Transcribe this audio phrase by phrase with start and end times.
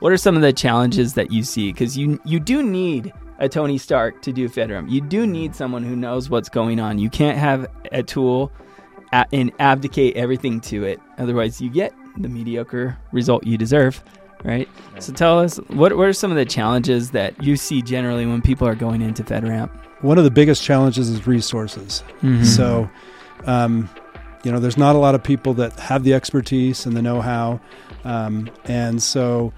[0.00, 1.72] What are some of the challenges that you see?
[1.72, 4.88] Because you you do need a Tony Stark to do FedRAMP.
[4.88, 7.00] You do need someone who knows what's going on.
[7.00, 8.52] You can't have a tool
[9.10, 11.00] and abdicate everything to it.
[11.18, 14.00] Otherwise, you get the mediocre result you deserve,
[14.44, 14.68] right?
[15.00, 18.40] So tell us what what are some of the challenges that you see generally when
[18.40, 19.68] people are going into FedRAMP?
[20.02, 22.04] One of the biggest challenges is resources.
[22.22, 22.44] Mm-hmm.
[22.44, 22.88] So,
[23.46, 23.90] um,
[24.44, 27.58] you know, there's not a lot of people that have the expertise and the know-how,
[28.04, 29.52] um, and so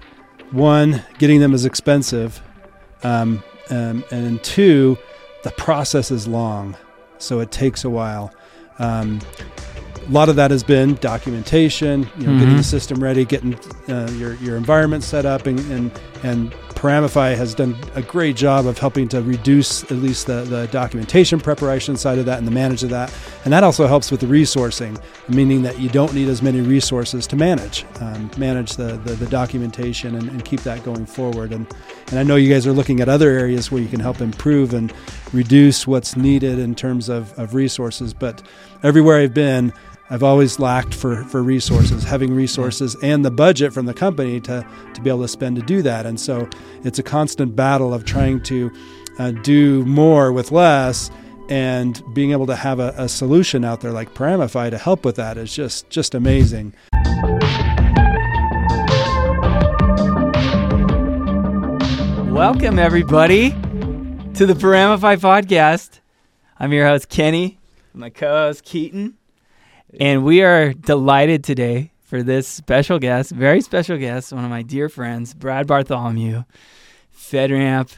[0.51, 2.41] one, getting them is expensive,
[3.03, 4.97] um, and, and two,
[5.43, 6.75] the process is long,
[7.17, 8.33] so it takes a while.
[8.79, 9.19] Um,
[10.07, 12.39] a lot of that has been documentation, you know, mm-hmm.
[12.39, 13.55] getting the system ready, getting
[13.87, 15.91] uh, your your environment set up, and and
[16.23, 20.65] and Paramify has done a great job of helping to reduce at least the, the
[20.69, 23.13] documentation preparation side of that and the manage of that.
[23.45, 24.99] And that also helps with the resourcing,
[25.29, 29.27] meaning that you don't need as many resources to manage, um, manage the, the, the
[29.27, 31.51] documentation and, and, keep that going forward.
[31.51, 31.71] And,
[32.07, 34.73] and I know you guys are looking at other areas where you can help improve
[34.73, 34.91] and
[35.33, 38.11] reduce what's needed in terms of, of resources.
[38.11, 38.41] But
[38.81, 39.71] everywhere I've been,
[40.11, 44.67] I've always lacked for, for resources, having resources and the budget from the company to,
[44.93, 46.05] to be able to spend to do that.
[46.05, 46.49] And so
[46.83, 48.69] it's a constant battle of trying to
[49.19, 51.09] uh, do more with less
[51.47, 55.15] and being able to have a, a solution out there like Paramify to help with
[55.15, 56.73] that is just, just amazing.
[62.29, 66.01] Welcome, everybody, to the Paramify podcast.
[66.59, 67.59] I'm your host, Kenny,
[67.93, 69.15] my co host, Keaton.
[69.99, 74.61] And we are delighted today for this special guest, very special guest, one of my
[74.61, 76.43] dear friends, Brad Bartholomew,
[77.15, 77.97] FedRAMP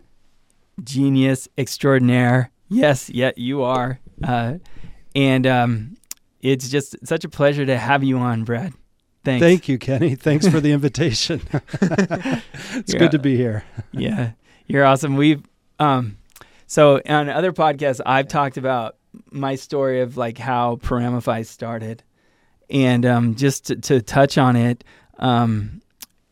[0.84, 2.52] genius extraordinaire.
[2.70, 4.00] Yes, yeah, you are.
[4.24, 4.56] Uh,
[5.16, 5.98] and um,
[6.42, 8.74] it's just such a pleasure to have you on, Brad.
[9.24, 9.44] Thanks.
[9.44, 10.16] Thank you, Kenny.
[10.16, 11.42] Thanks for the invitation.
[11.82, 13.64] it's you're, good to be here.
[13.92, 14.32] yeah,
[14.66, 15.16] you're awesome.
[15.16, 15.44] We've
[15.80, 16.18] um,
[16.66, 18.96] so on other podcasts, I've talked about
[19.32, 22.04] my story of like how Paramify started,
[22.70, 24.84] and um, just to, to, touch on it,
[25.20, 25.82] um,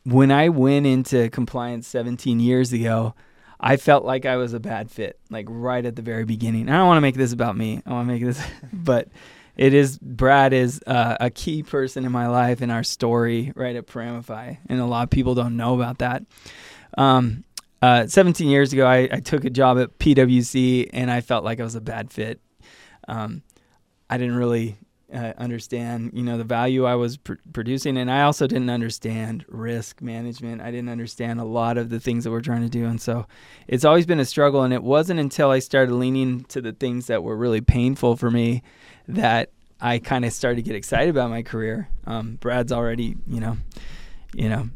[0.05, 3.13] when I went into compliance 17 years ago,
[3.59, 6.69] I felt like I was a bad fit, like right at the very beginning.
[6.69, 7.81] I don't want to make this about me.
[7.85, 9.09] I want to make this, but
[9.55, 13.75] it is Brad is uh, a key person in my life and our story right
[13.75, 16.23] at Paramify, and a lot of people don't know about that.
[16.97, 17.43] Um,
[17.81, 21.59] uh, 17 years ago, I, I, took a job at PwC, and I felt like
[21.59, 22.39] I was a bad fit
[23.07, 23.43] um,
[24.09, 24.77] I didn't really
[25.13, 29.45] uh, understand, you know, the value I was pr- producing, and I also didn't understand
[29.47, 30.61] risk management.
[30.61, 33.27] I didn't understand a lot of the things that we're trying to do, and so
[33.67, 34.63] it's always been a struggle.
[34.63, 38.31] And it wasn't until I started leaning to the things that were really painful for
[38.31, 38.63] me
[39.07, 39.51] that
[39.81, 41.89] I kind of started to get excited about my career.
[42.05, 43.57] Um, Brad's already, you know,
[44.33, 44.69] you know,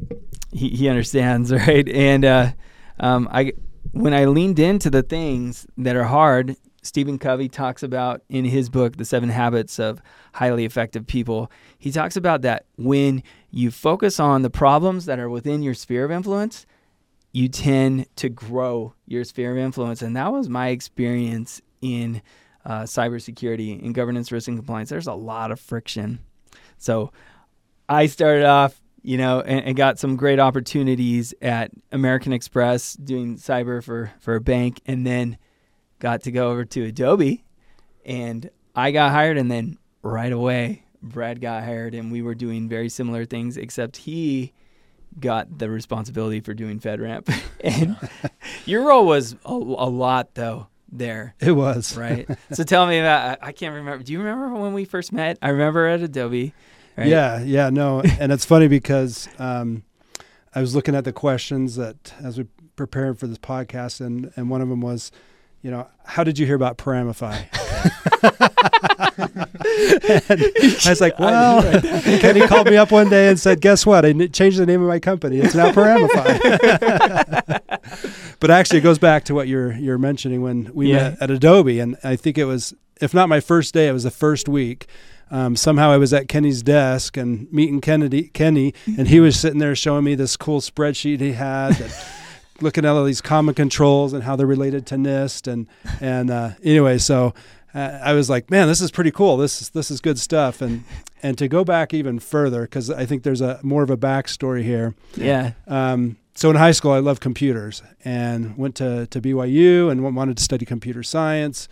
[0.51, 1.87] he he understands, right?
[1.87, 2.51] And uh,
[2.99, 3.53] um, I
[3.91, 8.69] when I leaned into the things that are hard Stephen Covey talks about in his
[8.69, 10.01] book, The Seven Habits of
[10.33, 11.51] Highly Effective People.
[11.77, 16.05] He talks about that when you focus on the problems that are within your sphere
[16.05, 16.65] of influence,
[17.31, 20.01] you tend to grow your sphere of influence.
[20.01, 22.21] And that was my experience in
[22.63, 24.89] uh, cybersecurity and governance, risk, and compliance.
[24.89, 26.19] There's a lot of friction.
[26.77, 27.11] So
[27.89, 33.37] I started off, you know, and, and got some great opportunities at American Express doing
[33.37, 34.81] cyber for, for a bank.
[34.85, 35.37] And then
[36.05, 37.43] got to go over to Adobe
[38.05, 42.69] and I got hired and then right away Brad got hired and we were doing
[42.69, 44.53] very similar things except he
[45.19, 47.35] got the responsibility for doing FedRAMP.
[47.61, 47.97] and
[48.67, 51.33] your role was a, a, lot though there.
[51.39, 51.97] It was.
[51.97, 52.29] Right.
[52.51, 54.03] so tell me about I, I can't remember.
[54.03, 55.39] Do you remember when we first met?
[55.41, 56.53] I remember at Adobe.
[56.95, 57.07] Right?
[57.07, 58.03] Yeah, yeah, no.
[58.19, 59.81] and it's funny because um,
[60.53, 62.45] I was looking at the questions that as we
[62.75, 65.11] prepared for this podcast and and one of them was
[65.65, 67.45] you know, how did you hear about Paramify?
[67.51, 67.89] I
[70.85, 71.81] was like, well,
[72.19, 74.05] Kenny called me up one day and said, guess what?
[74.05, 75.39] I changed the name of my company.
[75.39, 76.37] It's now Paramify.
[78.39, 81.09] but actually, it goes back to what you're you're mentioning when we yeah.
[81.09, 84.03] met at Adobe, and I think it was, if not my first day, it was
[84.03, 84.85] the first week.
[85.31, 89.57] Um, somehow I was at Kenny's desk and meeting Kennedy, Kenny, and he was sitting
[89.57, 91.73] there showing me this cool spreadsheet he had.
[91.73, 92.05] That,
[92.61, 95.67] looking at all these common controls and how they're related to NIST and
[95.99, 97.33] and uh, anyway, so
[97.73, 99.37] uh, I was like, man, this is pretty cool.
[99.37, 100.61] This is this is good stuff.
[100.61, 100.83] And
[101.21, 104.63] and to go back even further because I think there's a more of a backstory
[104.63, 104.95] here.
[105.15, 105.53] Yeah.
[105.67, 110.37] Um, so in high school, I loved computers and went to to BYU and wanted
[110.37, 111.67] to study computer science.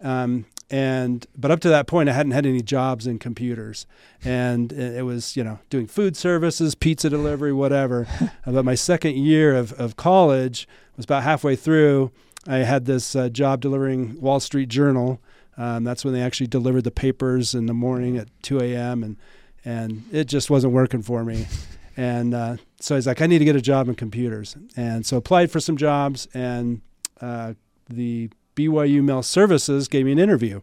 [0.00, 3.86] Um, and but up to that point, I hadn't had any jobs in computers,
[4.24, 8.06] and it was you know doing food services, pizza delivery, whatever.
[8.46, 12.10] but my second year of of college was about halfway through.
[12.46, 15.20] I had this uh, job delivering Wall Street Journal.
[15.56, 19.02] Um, that's when they actually delivered the papers in the morning at 2 a.m.
[19.02, 19.16] and
[19.64, 21.46] and it just wasn't working for me.
[21.98, 24.56] And uh, so he's like, I need to get a job in computers.
[24.76, 26.80] And so applied for some jobs, and
[27.20, 27.54] uh,
[27.90, 30.62] the BYU Mail Services gave me an interview.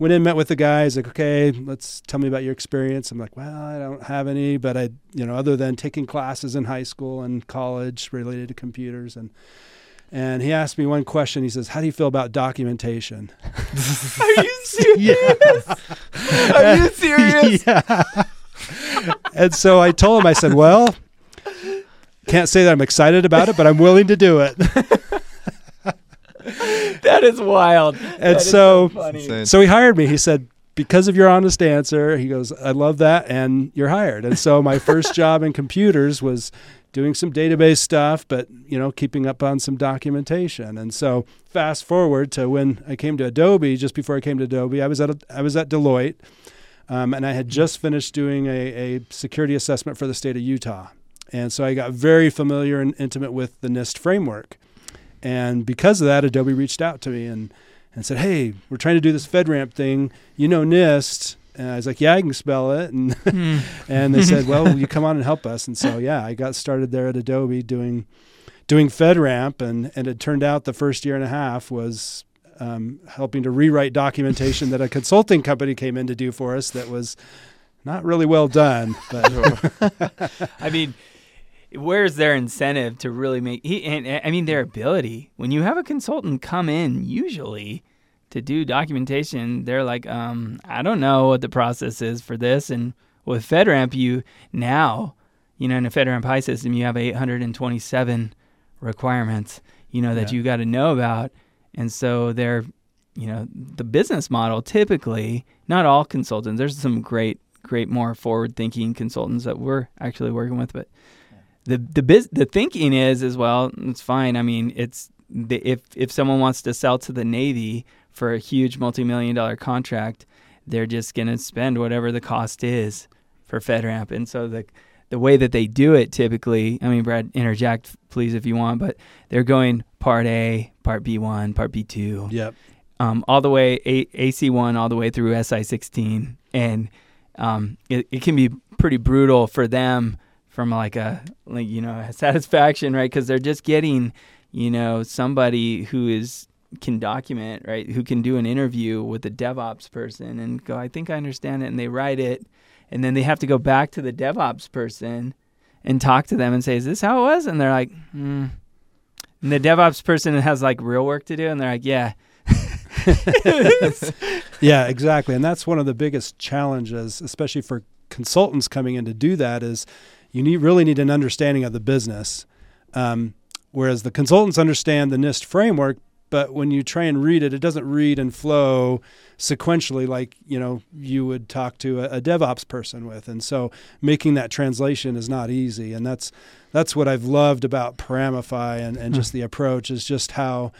[0.00, 0.84] Went in, met with the guy.
[0.84, 3.12] He's like, okay, let's tell me about your experience.
[3.12, 6.56] I'm like, well, I don't have any, but I, you know, other than taking classes
[6.56, 9.16] in high school and college related to computers.
[9.16, 9.30] And
[10.10, 11.42] and he asked me one question.
[11.42, 15.66] He says, "How do you feel about documentation?" Are you serious?
[16.54, 17.66] Are you serious?
[17.66, 18.22] yeah.
[19.34, 20.94] and so I told him, I said, "Well,
[22.26, 24.56] can't say that I'm excited about it, but I'm willing to do it."
[27.02, 27.96] that is wild.
[27.96, 30.06] And that so, so, so he hired me.
[30.06, 34.24] He said, because of your honest answer, he goes, I love that, and you're hired.
[34.24, 36.52] And so my first job in computers was
[36.92, 40.78] doing some database stuff, but you know, keeping up on some documentation.
[40.78, 43.76] And so, fast forward to when I came to Adobe.
[43.76, 46.14] Just before I came to Adobe, I was at a, I was at Deloitte,
[46.88, 50.42] um, and I had just finished doing a, a security assessment for the state of
[50.42, 50.88] Utah.
[51.32, 54.58] And so I got very familiar and intimate with the NIST framework.
[55.22, 57.52] And because of that, Adobe reached out to me and,
[57.94, 60.12] and said, Hey, we're trying to do this FedRAMP thing.
[60.36, 61.36] You know NIST.
[61.54, 62.92] And I was like, yeah, I can spell it.
[62.92, 63.58] And hmm.
[63.88, 65.66] and they said, well, will you come on and help us?
[65.66, 68.06] And so yeah, I got started there at Adobe doing
[68.68, 72.24] doing FedRAMP, and and it turned out the first year and a half was
[72.60, 76.70] um, helping to rewrite documentation that a consulting company came in to do for us
[76.70, 77.16] that was
[77.84, 78.94] not really well done.
[79.10, 79.32] But
[80.60, 80.94] I mean,
[81.72, 83.64] where's their incentive to really make?
[83.64, 85.30] He, and, I mean, their ability.
[85.36, 87.82] When you have a consultant come in, usually
[88.30, 92.70] to do documentation, they're like, um, I don't know what the process is for this.
[92.70, 92.94] And
[93.24, 94.22] with FedRAMP, you
[94.52, 95.14] now,
[95.58, 98.34] you know, in a FedRAMP high system, you have 827
[98.80, 99.60] requirements,
[99.90, 100.36] you know, that yeah.
[100.36, 101.32] you got to know about.
[101.74, 102.64] And so they're,
[103.14, 108.56] you know, the business model typically, not all consultants, there's some great, great, more forward
[108.56, 110.88] thinking consultants that we're actually working with, but
[111.68, 113.70] the the biz, the thinking is as well.
[113.78, 114.36] It's fine.
[114.36, 117.84] I mean, it's the, if if someone wants to sell to the Navy,
[118.18, 120.26] for a huge multi-million dollar contract,
[120.66, 123.06] they're just going to spend whatever the cost is
[123.44, 124.10] for FedRAMP.
[124.10, 124.64] And so the
[125.10, 128.78] the way that they do it typically, I mean, Brad, interject please if you want,
[128.78, 128.96] but
[129.30, 132.30] they're going part A, part B1, part B2.
[132.30, 132.54] Yep.
[133.00, 136.90] Um, all the way a- AC1, all the way through SI16, and
[137.36, 140.18] um, it, it can be pretty brutal for them
[140.58, 143.08] from like a like you know a satisfaction, right?
[143.08, 144.12] Because they're just getting
[144.50, 146.48] you know somebody who is
[146.80, 147.88] can document, right?
[147.88, 151.62] Who can do an interview with a DevOps person and go, I think I understand
[151.62, 152.44] it, and they write it,
[152.90, 155.32] and then they have to go back to the DevOps person
[155.84, 157.46] and talk to them and say, Is this how it was?
[157.46, 158.46] And they're like, hmm.
[159.40, 162.14] And the DevOps person has like real work to do, and they're like, Yeah.
[164.60, 165.36] yeah, exactly.
[165.36, 169.62] And that's one of the biggest challenges, especially for consultants coming in to do that,
[169.62, 169.86] is
[170.38, 172.46] you need really need an understanding of the business.
[172.94, 173.34] Um,
[173.72, 175.98] whereas the consultants understand the NIST framework,
[176.30, 179.00] but when you try and read it, it doesn't read and flow
[179.36, 183.72] sequentially like you know you would talk to a, a, DevOps person with, and so
[184.00, 186.30] making that translation is not easy, and that's
[186.70, 190.70] that's what I've loved about Paramify and, and just the approach is just how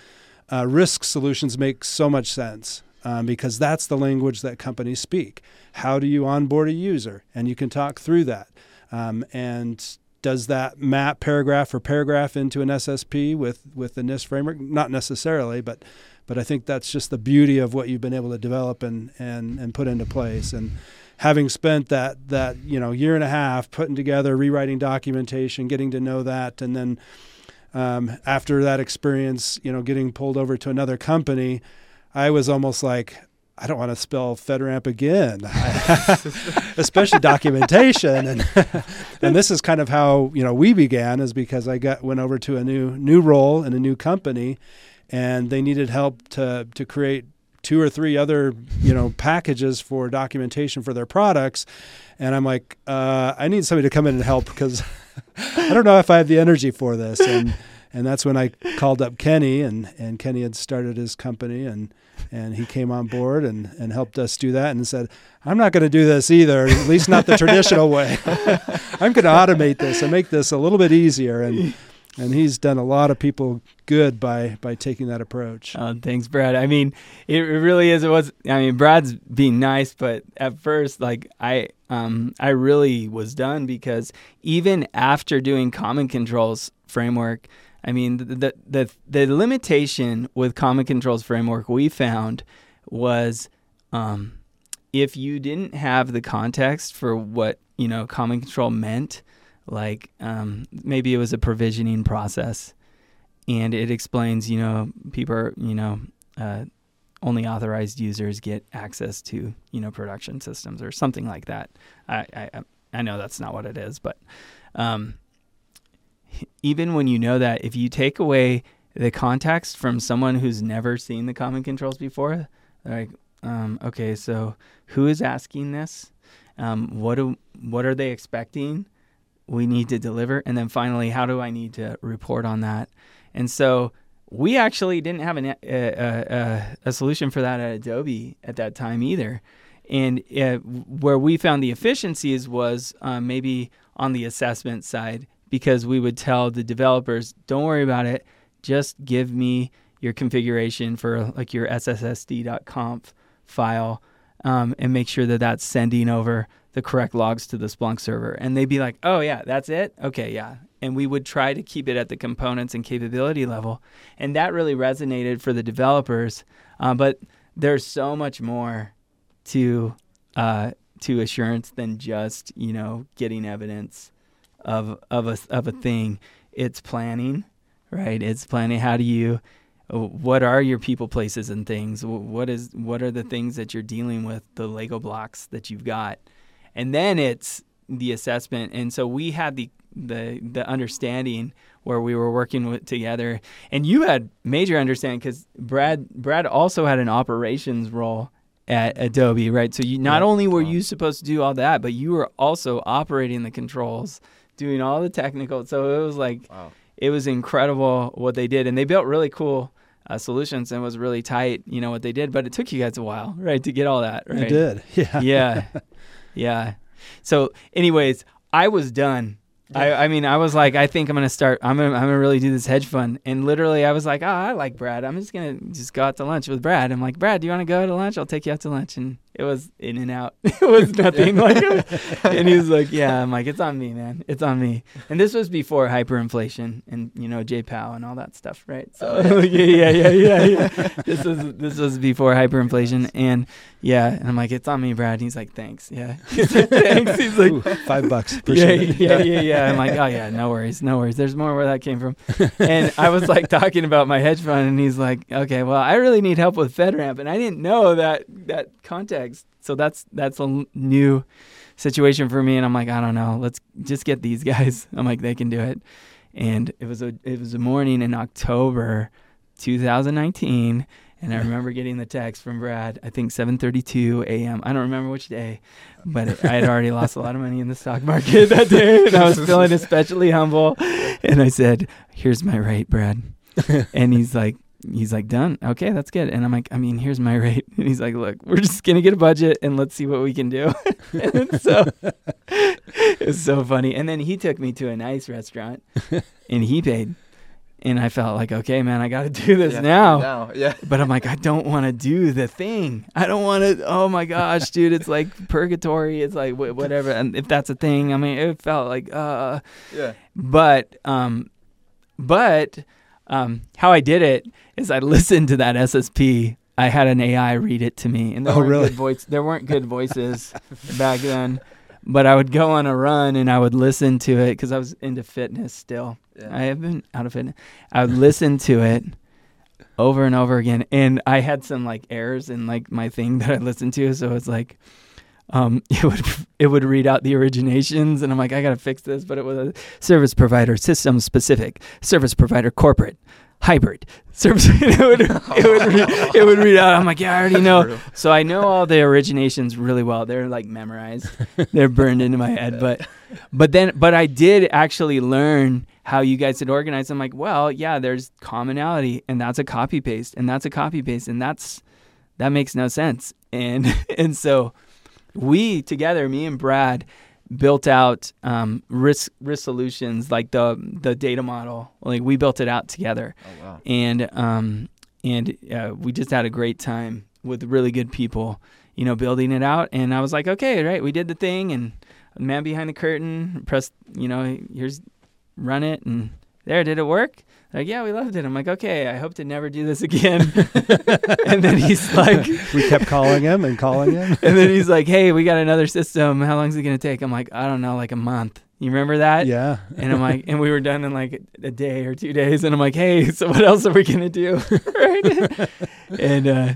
[0.52, 2.82] uh, risk solutions make so much sense.
[3.04, 5.40] Um, because that's the language that companies speak.
[5.74, 7.22] How do you onboard a user?
[7.32, 8.48] And you can talk through that.
[8.90, 14.26] Um, and does that map paragraph for paragraph into an SSP with with the NIST
[14.26, 14.60] framework?
[14.60, 15.84] Not necessarily, but
[16.26, 19.10] but I think that's just the beauty of what you've been able to develop and
[19.18, 20.52] and and put into place.
[20.52, 20.72] And
[21.18, 25.90] having spent that that you know year and a half putting together, rewriting documentation, getting
[25.92, 26.98] to know that, and then
[27.74, 31.60] um, after that experience, you know, getting pulled over to another company,
[32.14, 33.16] I was almost like,
[33.60, 35.40] I don't want to spell FedRAMP again,
[36.76, 38.26] especially documentation.
[38.26, 38.48] And
[39.22, 42.20] and this is kind of how you know we began, is because I got went
[42.20, 44.58] over to a new new role in a new company,
[45.10, 47.24] and they needed help to to create
[47.62, 51.66] two or three other you know packages for documentation for their products,
[52.18, 54.82] and I'm like, uh, I need somebody to come in and help because
[55.56, 57.20] I don't know if I have the energy for this.
[57.20, 57.54] And
[57.98, 61.92] and that's when I called up Kenny, and and Kenny had started his company and
[62.30, 65.08] and he came on board and, and helped us do that and said,
[65.44, 68.18] I'm not going to do this either, at least not the traditional way.
[69.00, 71.42] I'm going to automate this and make this a little bit easier.
[71.42, 71.74] And
[72.18, 75.74] and he's done a lot of people good by by taking that approach.
[75.76, 76.54] Uh, thanks, Brad.
[76.54, 76.92] I mean,
[77.26, 78.02] it really is.
[78.02, 78.32] It was.
[78.48, 83.66] I mean, Brad's being nice, but at first, like I, um, I really was done
[83.66, 84.12] because
[84.42, 87.46] even after doing common controls framework,
[87.84, 92.42] I mean, the the the, limitation with common controls framework we found
[92.90, 93.48] was,
[93.92, 94.38] um,
[94.92, 99.22] if you didn't have the context for what you know common control meant
[99.66, 102.74] like um, maybe it was a provisioning process
[103.46, 106.00] and it explains you know people are you know
[106.38, 106.64] uh,
[107.22, 111.70] only authorized users get access to you know production systems or something like that.
[112.08, 112.50] I i,
[112.92, 114.18] I know that's not what it is but
[114.74, 115.14] um,
[116.62, 118.62] even when you know that if you take away
[118.94, 122.48] the context from someone who's never seen the common controls before
[122.84, 123.10] like
[123.42, 124.56] um, okay so
[124.88, 126.12] who is asking this?
[126.56, 128.86] Um, what do what are they expecting
[129.46, 130.42] we need to deliver?
[130.44, 132.88] And then finally how do i need to report on that?
[133.34, 133.92] And so
[134.30, 138.74] we actually didn't have an, a, a, a, solution for that at adobe at that
[138.74, 139.40] time either.
[139.88, 145.86] And uh, where we found the efficiencies was uh, maybe on the assessment side because
[145.86, 148.26] we would tell the developers don't worry about it
[148.62, 153.14] just give me your configuration for like your sssd.conf
[153.46, 154.02] file
[154.44, 158.32] um, and make sure that that's sending over the correct logs to the Splunk server.
[158.32, 159.94] And they'd be like, oh, yeah, that's it?
[160.02, 160.56] Okay, yeah.
[160.80, 163.82] And we would try to keep it at the components and capability level.
[164.16, 166.44] And that really resonated for the developers.
[166.78, 167.18] Uh, but
[167.56, 168.92] there's so much more
[169.46, 169.94] to
[170.36, 174.12] uh, to assurance than just you know getting evidence
[174.68, 176.20] of of a of a thing.
[176.52, 177.44] It's planning,
[177.90, 178.22] right?
[178.22, 178.78] It's planning.
[178.78, 179.40] How do you
[179.90, 183.82] what are your people places and things what is what are the things that you're
[183.82, 186.18] dealing with the lego blocks that you've got
[186.74, 192.14] and then it's the assessment and so we had the the the understanding where we
[192.14, 193.40] were working with together
[193.72, 198.30] and you had major understanding because brad brad also had an operations role
[198.68, 200.26] at adobe right so you not yeah.
[200.26, 200.68] only were wow.
[200.68, 204.20] you supposed to do all that but you were also operating the controls
[204.58, 206.70] doing all the technical so it was like wow.
[206.98, 209.72] it was incredible what they did and they built really cool
[210.10, 212.32] uh, solutions and was really tight, you know, what they did.
[212.32, 214.44] But it took you guys a while, right, to get all that, right?
[214.44, 215.20] It did, yeah.
[215.20, 215.64] yeah.
[216.34, 216.74] Yeah.
[217.22, 219.38] So, anyways, I was done
[219.74, 221.58] I, I mean, I was like, I think I'm gonna start.
[221.62, 223.20] I'm gonna, I'm gonna really do this hedge fund.
[223.24, 225.04] And literally, I was like, oh, I like Brad.
[225.04, 226.90] I'm just gonna just go out to lunch with Brad.
[226.90, 228.16] I'm like, Brad, do you want to go to lunch?
[228.16, 228.96] I'll take you out to lunch.
[228.96, 230.34] And it was in and out.
[230.44, 231.56] it was nothing like.
[232.24, 233.22] and he was like, Yeah.
[233.22, 234.24] I'm like, it's on me, man.
[234.26, 234.82] It's on me.
[235.08, 238.94] And this was before hyperinflation and you know J Powell and all that stuff, right?
[238.96, 240.88] So oh, yeah, yeah, yeah, yeah, yeah.
[241.04, 243.46] this was this was before hyperinflation, and
[243.80, 244.08] yeah.
[244.08, 245.14] And I'm like, it's on me, Brad.
[245.14, 245.90] And he's like, thanks.
[245.90, 246.16] Yeah.
[246.30, 247.16] He's like, thanks.
[247.16, 248.40] He's like, Ooh, five bucks.
[248.46, 249.70] Yeah, yeah, yeah, yeah.
[249.70, 251.16] I'm like, oh yeah, no worries, no worries.
[251.16, 252.16] There's more where that came from.
[252.58, 255.94] and I was like talking about my hedge fund, and he's like, okay, well, I
[255.94, 259.17] really need help with FedRAMP, and I didn't know that that context.
[259.60, 261.24] So that's that's a new
[261.76, 263.38] situation for me, and I'm like, I don't know.
[263.40, 264.86] Let's just get these guys.
[264.96, 265.82] I'm like, they can do it.
[266.34, 269.10] And it was a it was a morning in October,
[269.58, 270.86] 2019
[271.20, 274.60] and I remember getting the text from Brad, I think 7:32 a.m.
[274.62, 275.60] I don't remember which day,
[276.04, 279.04] but I had already lost a lot of money in the stock market that day,
[279.04, 280.76] and I was feeling especially humble.
[281.22, 283.22] And I said, "Here's my rate, Brad,"
[283.92, 284.56] and he's like,
[284.92, 285.58] "He's like, done.
[285.62, 288.44] Okay, that's good." And I'm like, "I mean, here's my rate," and he's like, "Look,
[288.44, 290.72] we're just gonna get a budget and let's see what we can do."
[291.12, 291.84] and so
[292.48, 293.94] it was so funny.
[293.94, 295.82] And then he took me to a nice restaurant,
[296.50, 297.14] and he paid
[297.80, 300.18] and I felt like, okay, man, I got to do this now.
[300.18, 300.50] now.
[300.54, 300.74] Yeah.
[300.86, 303.06] But I'm like, I don't want to do the thing.
[303.14, 303.84] I don't want to.
[303.86, 306.22] Oh my gosh, dude, it's like purgatory.
[306.22, 307.10] It's like whatever.
[307.10, 309.60] And if that's a thing, I mean, it felt like, uh.
[309.94, 310.14] Yeah.
[310.34, 311.50] But um,
[312.18, 312.84] but
[313.28, 314.46] um, how I did it
[314.78, 316.56] is I listened to that SSP.
[316.76, 318.88] I had an AI read it to me, and there oh, weren't really?
[318.88, 319.24] good voice.
[319.24, 320.54] There weren't good voices
[320.96, 321.60] back then
[322.08, 324.78] but I would go on a run and I would listen to it because I
[324.78, 326.16] was into fitness still.
[326.38, 326.56] Yeah.
[326.56, 327.54] I have been out of fitness.
[327.92, 329.04] I would listen to it
[329.98, 333.50] over and over again, and I had some like errors in like my thing that
[333.50, 334.78] I listened to, so it's like.
[335.50, 336.20] Um, it would
[336.58, 339.24] it would read out the originations, and I'm like, I gotta fix this.
[339.24, 343.16] But it was a service provider, system specific, service provider, corporate,
[343.60, 344.66] hybrid service.
[344.68, 346.94] it, would, it, would read, it would read out.
[346.94, 347.98] I'm like, yeah, I already know.
[348.14, 350.26] So I know all the originations really well.
[350.26, 351.28] They're like memorized.
[351.72, 352.80] They're burned into my head.
[352.80, 353.06] But
[353.52, 357.10] but then but I did actually learn how you guys had organized.
[357.10, 361.02] I'm like, well, yeah, there's commonality, and that's a copy paste, and that's a copy
[361.02, 361.82] paste, and that's
[362.38, 363.34] that makes no sense.
[363.52, 363.86] And
[364.18, 364.72] and so
[365.34, 367.04] we together, me and Brad,
[367.56, 371.90] built out um, risk risk solutions like the the data model.
[372.02, 373.80] Like we built it out together, Oh wow.
[373.86, 374.88] and um,
[375.24, 378.60] and uh, we just had a great time with really good people,
[378.96, 379.88] you know, building it out.
[379.92, 381.92] And I was like, okay, right, we did the thing, and
[382.38, 385.00] man behind the curtain, press, you know, here's
[385.56, 386.30] run it, and
[386.64, 387.42] there, did it work?
[387.72, 388.46] Like, yeah, we loved it.
[388.46, 390.40] I'm like, okay, I hope to never do this again.
[391.46, 394.38] and then he's like, we kept calling him and calling him.
[394.42, 396.40] and then he's like, hey, we got another system.
[396.40, 397.20] How long is it gonna take?
[397.20, 398.62] I'm like, I don't know, like a month.
[398.78, 399.46] You remember that?
[399.46, 399.78] yeah.
[399.96, 402.64] And I'm like, and we were done in like a day or two days.
[402.64, 404.62] And I'm like, hey, so what else are we gonna do?
[404.94, 405.68] right?
[406.18, 406.74] and uh,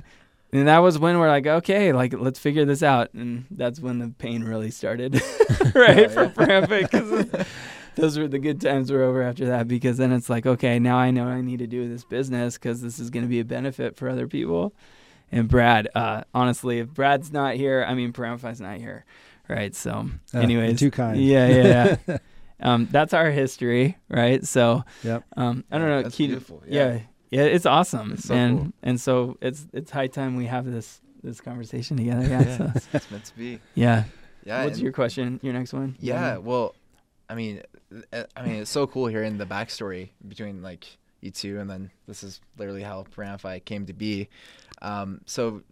[0.52, 3.14] and that was when we're like, okay, like let's figure this out.
[3.14, 5.22] And that's when the pain really started,
[5.75, 6.11] right?
[6.11, 6.90] For Prampic,
[7.96, 10.96] those were the good times were over after that because then it's like, okay, now
[10.96, 13.40] I know what I need to do with this business because this is gonna be
[13.40, 14.72] a benefit for other people.
[15.30, 19.04] And Brad, uh, honestly, if Brad's not here, I mean, Paramify's not here,
[19.49, 19.75] right?
[19.75, 21.18] So, Uh, anyways, too kind.
[21.22, 22.18] Yeah, yeah, yeah.
[22.61, 24.44] um, that's our history, right?
[24.46, 25.25] So, Yep.
[25.38, 26.02] um, I don't know.
[26.02, 26.62] That's Keaton- beautiful.
[26.68, 26.99] yeah.
[27.30, 28.72] yeah, it's awesome, It's so and cool.
[28.82, 32.26] and so it's it's high time we have this this conversation together.
[32.28, 33.58] Yeah, Yeah, so, it's, it's meant to be.
[33.75, 34.04] yeah.
[34.44, 34.64] Yeah.
[34.64, 35.38] What's your question?
[35.42, 35.96] Your next one?
[36.00, 36.75] Yeah, well,
[37.32, 37.62] I mean,
[38.12, 40.86] uh, I mean, it's so cool hearing the backstory between like
[41.22, 44.28] you two, and then this is literally how Paramify came to be.
[44.82, 45.62] Um, so,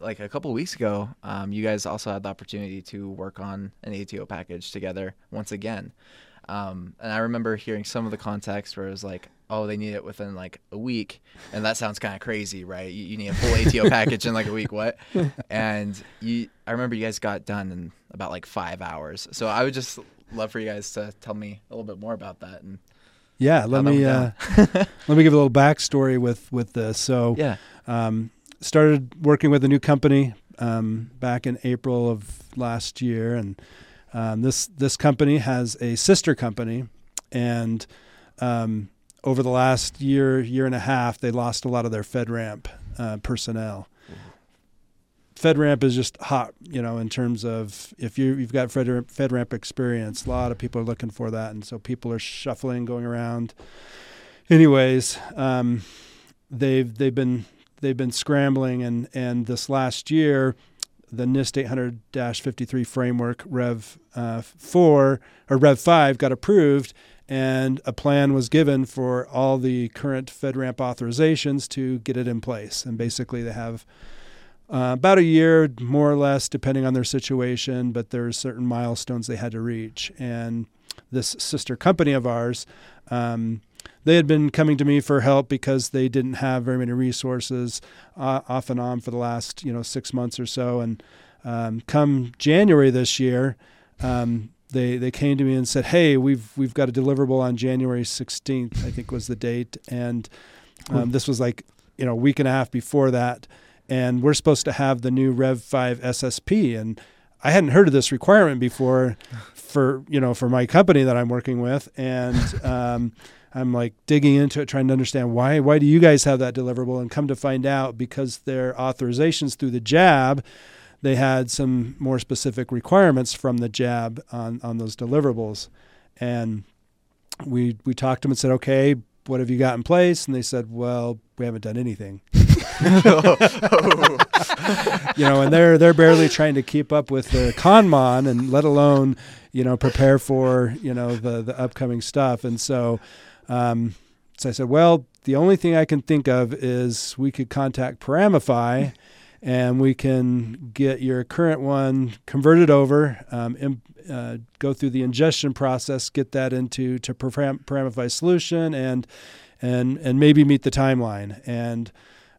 [0.00, 3.72] like a couple weeks ago, um, you guys also had the opportunity to work on
[3.84, 5.92] an ATO package together once again.
[6.46, 9.78] Um, and I remember hearing some of the context where it was like, oh, they
[9.78, 11.22] need it within like a week.
[11.54, 12.92] And that sounds kind of crazy, right?
[12.92, 14.72] You, you need a full ATO package in like a week.
[14.72, 14.98] What?
[15.48, 19.26] And you, I remember you guys got done in about like five hours.
[19.32, 19.98] So I would just
[20.32, 22.62] love for you guys to tell me a little bit more about that.
[22.62, 22.78] And
[23.38, 23.64] Yeah.
[23.66, 26.98] Let me uh, let me give a little backstory with with this.
[26.98, 27.56] So yeah,
[27.86, 28.30] um,
[28.60, 33.60] started working with a new company um, back in April of last year, and
[34.12, 36.84] um, this this company has a sister company,
[37.30, 37.86] and
[38.40, 38.88] um,
[39.24, 42.66] over the last year year and a half, they lost a lot of their FedRAMP
[42.98, 43.88] uh, personnel.
[45.38, 49.52] FedRAMP is just hot, you know, in terms of if you you've got FedRAMP, FedRAMP
[49.52, 53.04] experience, a lot of people are looking for that, and so people are shuffling, going
[53.04, 53.54] around.
[54.50, 55.82] Anyways, um,
[56.50, 57.44] they've they've been
[57.80, 60.56] they've been scrambling, and and this last year,
[61.12, 61.64] the NIST
[62.12, 66.92] 800-53 framework Rev uh, four or Rev five got approved,
[67.28, 72.40] and a plan was given for all the current FedRAMP authorizations to get it in
[72.40, 73.86] place, and basically they have
[74.70, 79.26] uh, about a year, more or less, depending on their situation, but there's certain milestones
[79.26, 80.12] they had to reach.
[80.18, 80.66] And
[81.10, 82.66] this sister company of ours,
[83.10, 83.62] um,
[84.04, 87.80] they had been coming to me for help because they didn't have very many resources
[88.16, 90.80] uh, off and on for the last, you know, six months or so.
[90.80, 91.02] And
[91.44, 93.56] um, come January this year,
[94.00, 97.56] um, they they came to me and said, "Hey, we've we've got a deliverable on
[97.56, 100.28] January 16th, I think was the date, and
[100.90, 101.64] um, this was like
[101.96, 103.46] you know a week and a half before that."
[103.88, 107.00] And we're supposed to have the new Rev 5 SSP and
[107.42, 109.16] I hadn't heard of this requirement before
[109.54, 111.88] for you know for my company that I'm working with.
[111.96, 113.12] And um,
[113.54, 116.54] I'm like digging into it trying to understand why why do you guys have that
[116.54, 117.00] deliverable?
[117.00, 120.44] And come to find out because their authorizations through the JAB
[121.00, 125.68] they had some more specific requirements from the JAB on on those deliverables.
[126.18, 126.64] And
[127.46, 128.96] we we talked to them and said okay
[129.26, 130.26] what have you got in place?
[130.26, 132.20] And they said well we haven't done anything
[135.16, 138.64] you know, and they're they're barely trying to keep up with the conmon, and let
[138.64, 139.16] alone
[139.52, 142.44] you know prepare for you know the the upcoming stuff.
[142.44, 143.00] And so,
[143.48, 143.94] um,
[144.36, 148.00] so I said, well, the only thing I can think of is we could contact
[148.00, 148.90] Paramify,
[149.42, 155.02] and we can get your current one converted over, um, im- uh, go through the
[155.02, 159.06] ingestion process, get that into to Param- Paramify solution, and
[159.60, 161.90] and and maybe meet the timeline and.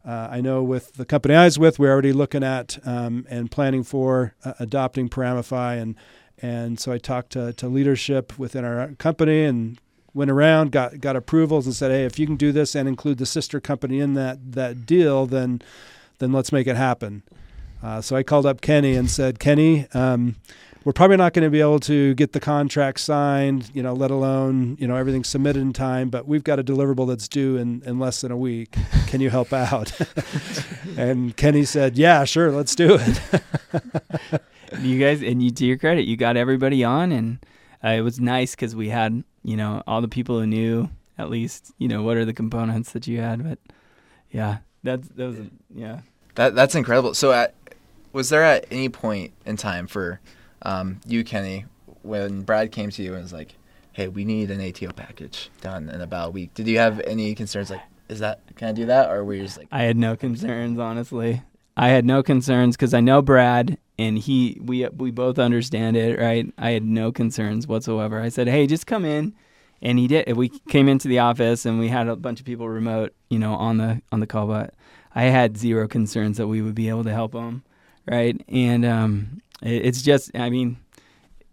[0.06, 3.50] Uh, I know with the company I was with, we're already looking at um, and
[3.50, 5.94] planning for uh, adopting Paramify, and
[6.42, 9.78] and so I talked to, to leadership within our company and
[10.14, 13.18] went around, got got approvals, and said, hey, if you can do this and include
[13.18, 15.60] the sister company in that that deal, then
[16.18, 17.22] then let's make it happen.
[17.82, 20.36] Uh, so I called up Kenny and said, Kenny, um,
[20.84, 24.10] we're probably not going to be able to get the contract signed, you know, let
[24.10, 27.82] alone, you know, everything submitted in time, but we've got a deliverable that's due in,
[27.84, 28.76] in less than a week.
[29.06, 29.92] Can you help out?
[30.96, 33.20] and Kenny said, yeah, sure, let's do it.
[34.80, 37.44] you guys, and you to your credit, you got everybody on, and
[37.84, 41.30] uh, it was nice because we had you know all the people who knew at
[41.30, 43.42] least you know what are the components that you had.
[43.42, 43.58] But
[44.30, 45.38] yeah, that's that was
[45.74, 46.00] yeah.
[46.34, 47.14] that that's incredible.
[47.14, 47.54] So, at,
[48.12, 50.20] was there at any point in time for
[50.62, 51.66] um, you, Kenny,
[52.02, 53.54] when Brad came to you and was like,
[53.92, 57.34] "Hey, we need an ATO package done in about a week," did you have any
[57.34, 59.96] concerns like, "Is that can I do that?" Or were you just like, I had
[59.96, 61.42] no concerns, honestly.
[61.76, 66.18] I had no concerns because I know Brad, and he we we both understand it,
[66.18, 66.52] right?
[66.58, 68.20] I had no concerns whatsoever.
[68.20, 69.34] I said, "Hey, just come in,"
[69.80, 70.36] and he did.
[70.36, 73.54] We came into the office, and we had a bunch of people remote, you know,
[73.54, 74.74] on the on the call, but
[75.14, 77.62] I had zero concerns that we would be able to help him,
[78.06, 78.40] right?
[78.48, 80.78] And um, it's just, I mean,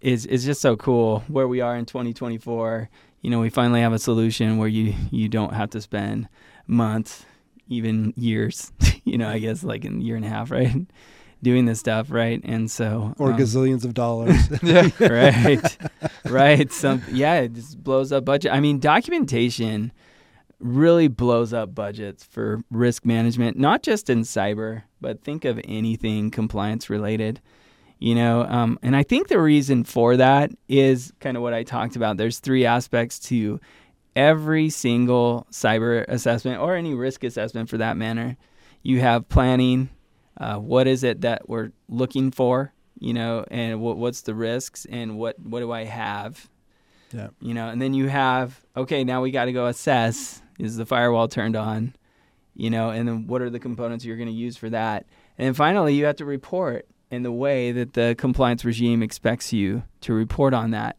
[0.02, 2.90] it's it's just so cool where we are in 2024.
[3.22, 6.30] You know, we finally have a solution where you you don't have to spend
[6.68, 7.26] months,
[7.68, 8.72] even years.
[9.04, 10.76] you know, I guess like a year and a half, right?
[11.44, 12.42] Doing this stuff, right?
[12.44, 14.36] And so, or um, gazillions of dollars.
[15.00, 15.78] Right,
[16.26, 16.72] right.
[16.72, 18.52] Some yeah, it just blows up budget.
[18.52, 19.92] I mean, documentation
[20.60, 26.32] really blows up budgets for risk management, not just in cyber, but think of anything
[26.32, 27.40] compliance related.
[28.00, 31.64] You know, um, and I think the reason for that is kind of what I
[31.64, 32.18] talked about.
[32.18, 33.60] There's three aspects to
[34.16, 38.38] every single cyber assessment or any risk assessment for that matter.
[38.84, 39.90] You have planning.
[40.40, 42.72] Uh, what is it that we're looking for?
[43.00, 46.48] You know, and what what's the risks and what what do I have?
[47.12, 47.30] Yeah.
[47.40, 50.86] You know, and then you have okay, now we got to go assess is the
[50.86, 51.96] firewall turned on?
[52.56, 55.06] You know, and then what are the components you're going to use for that?
[55.38, 59.54] And then finally, you have to report in the way that the compliance regime expects
[59.54, 60.98] you to report on that.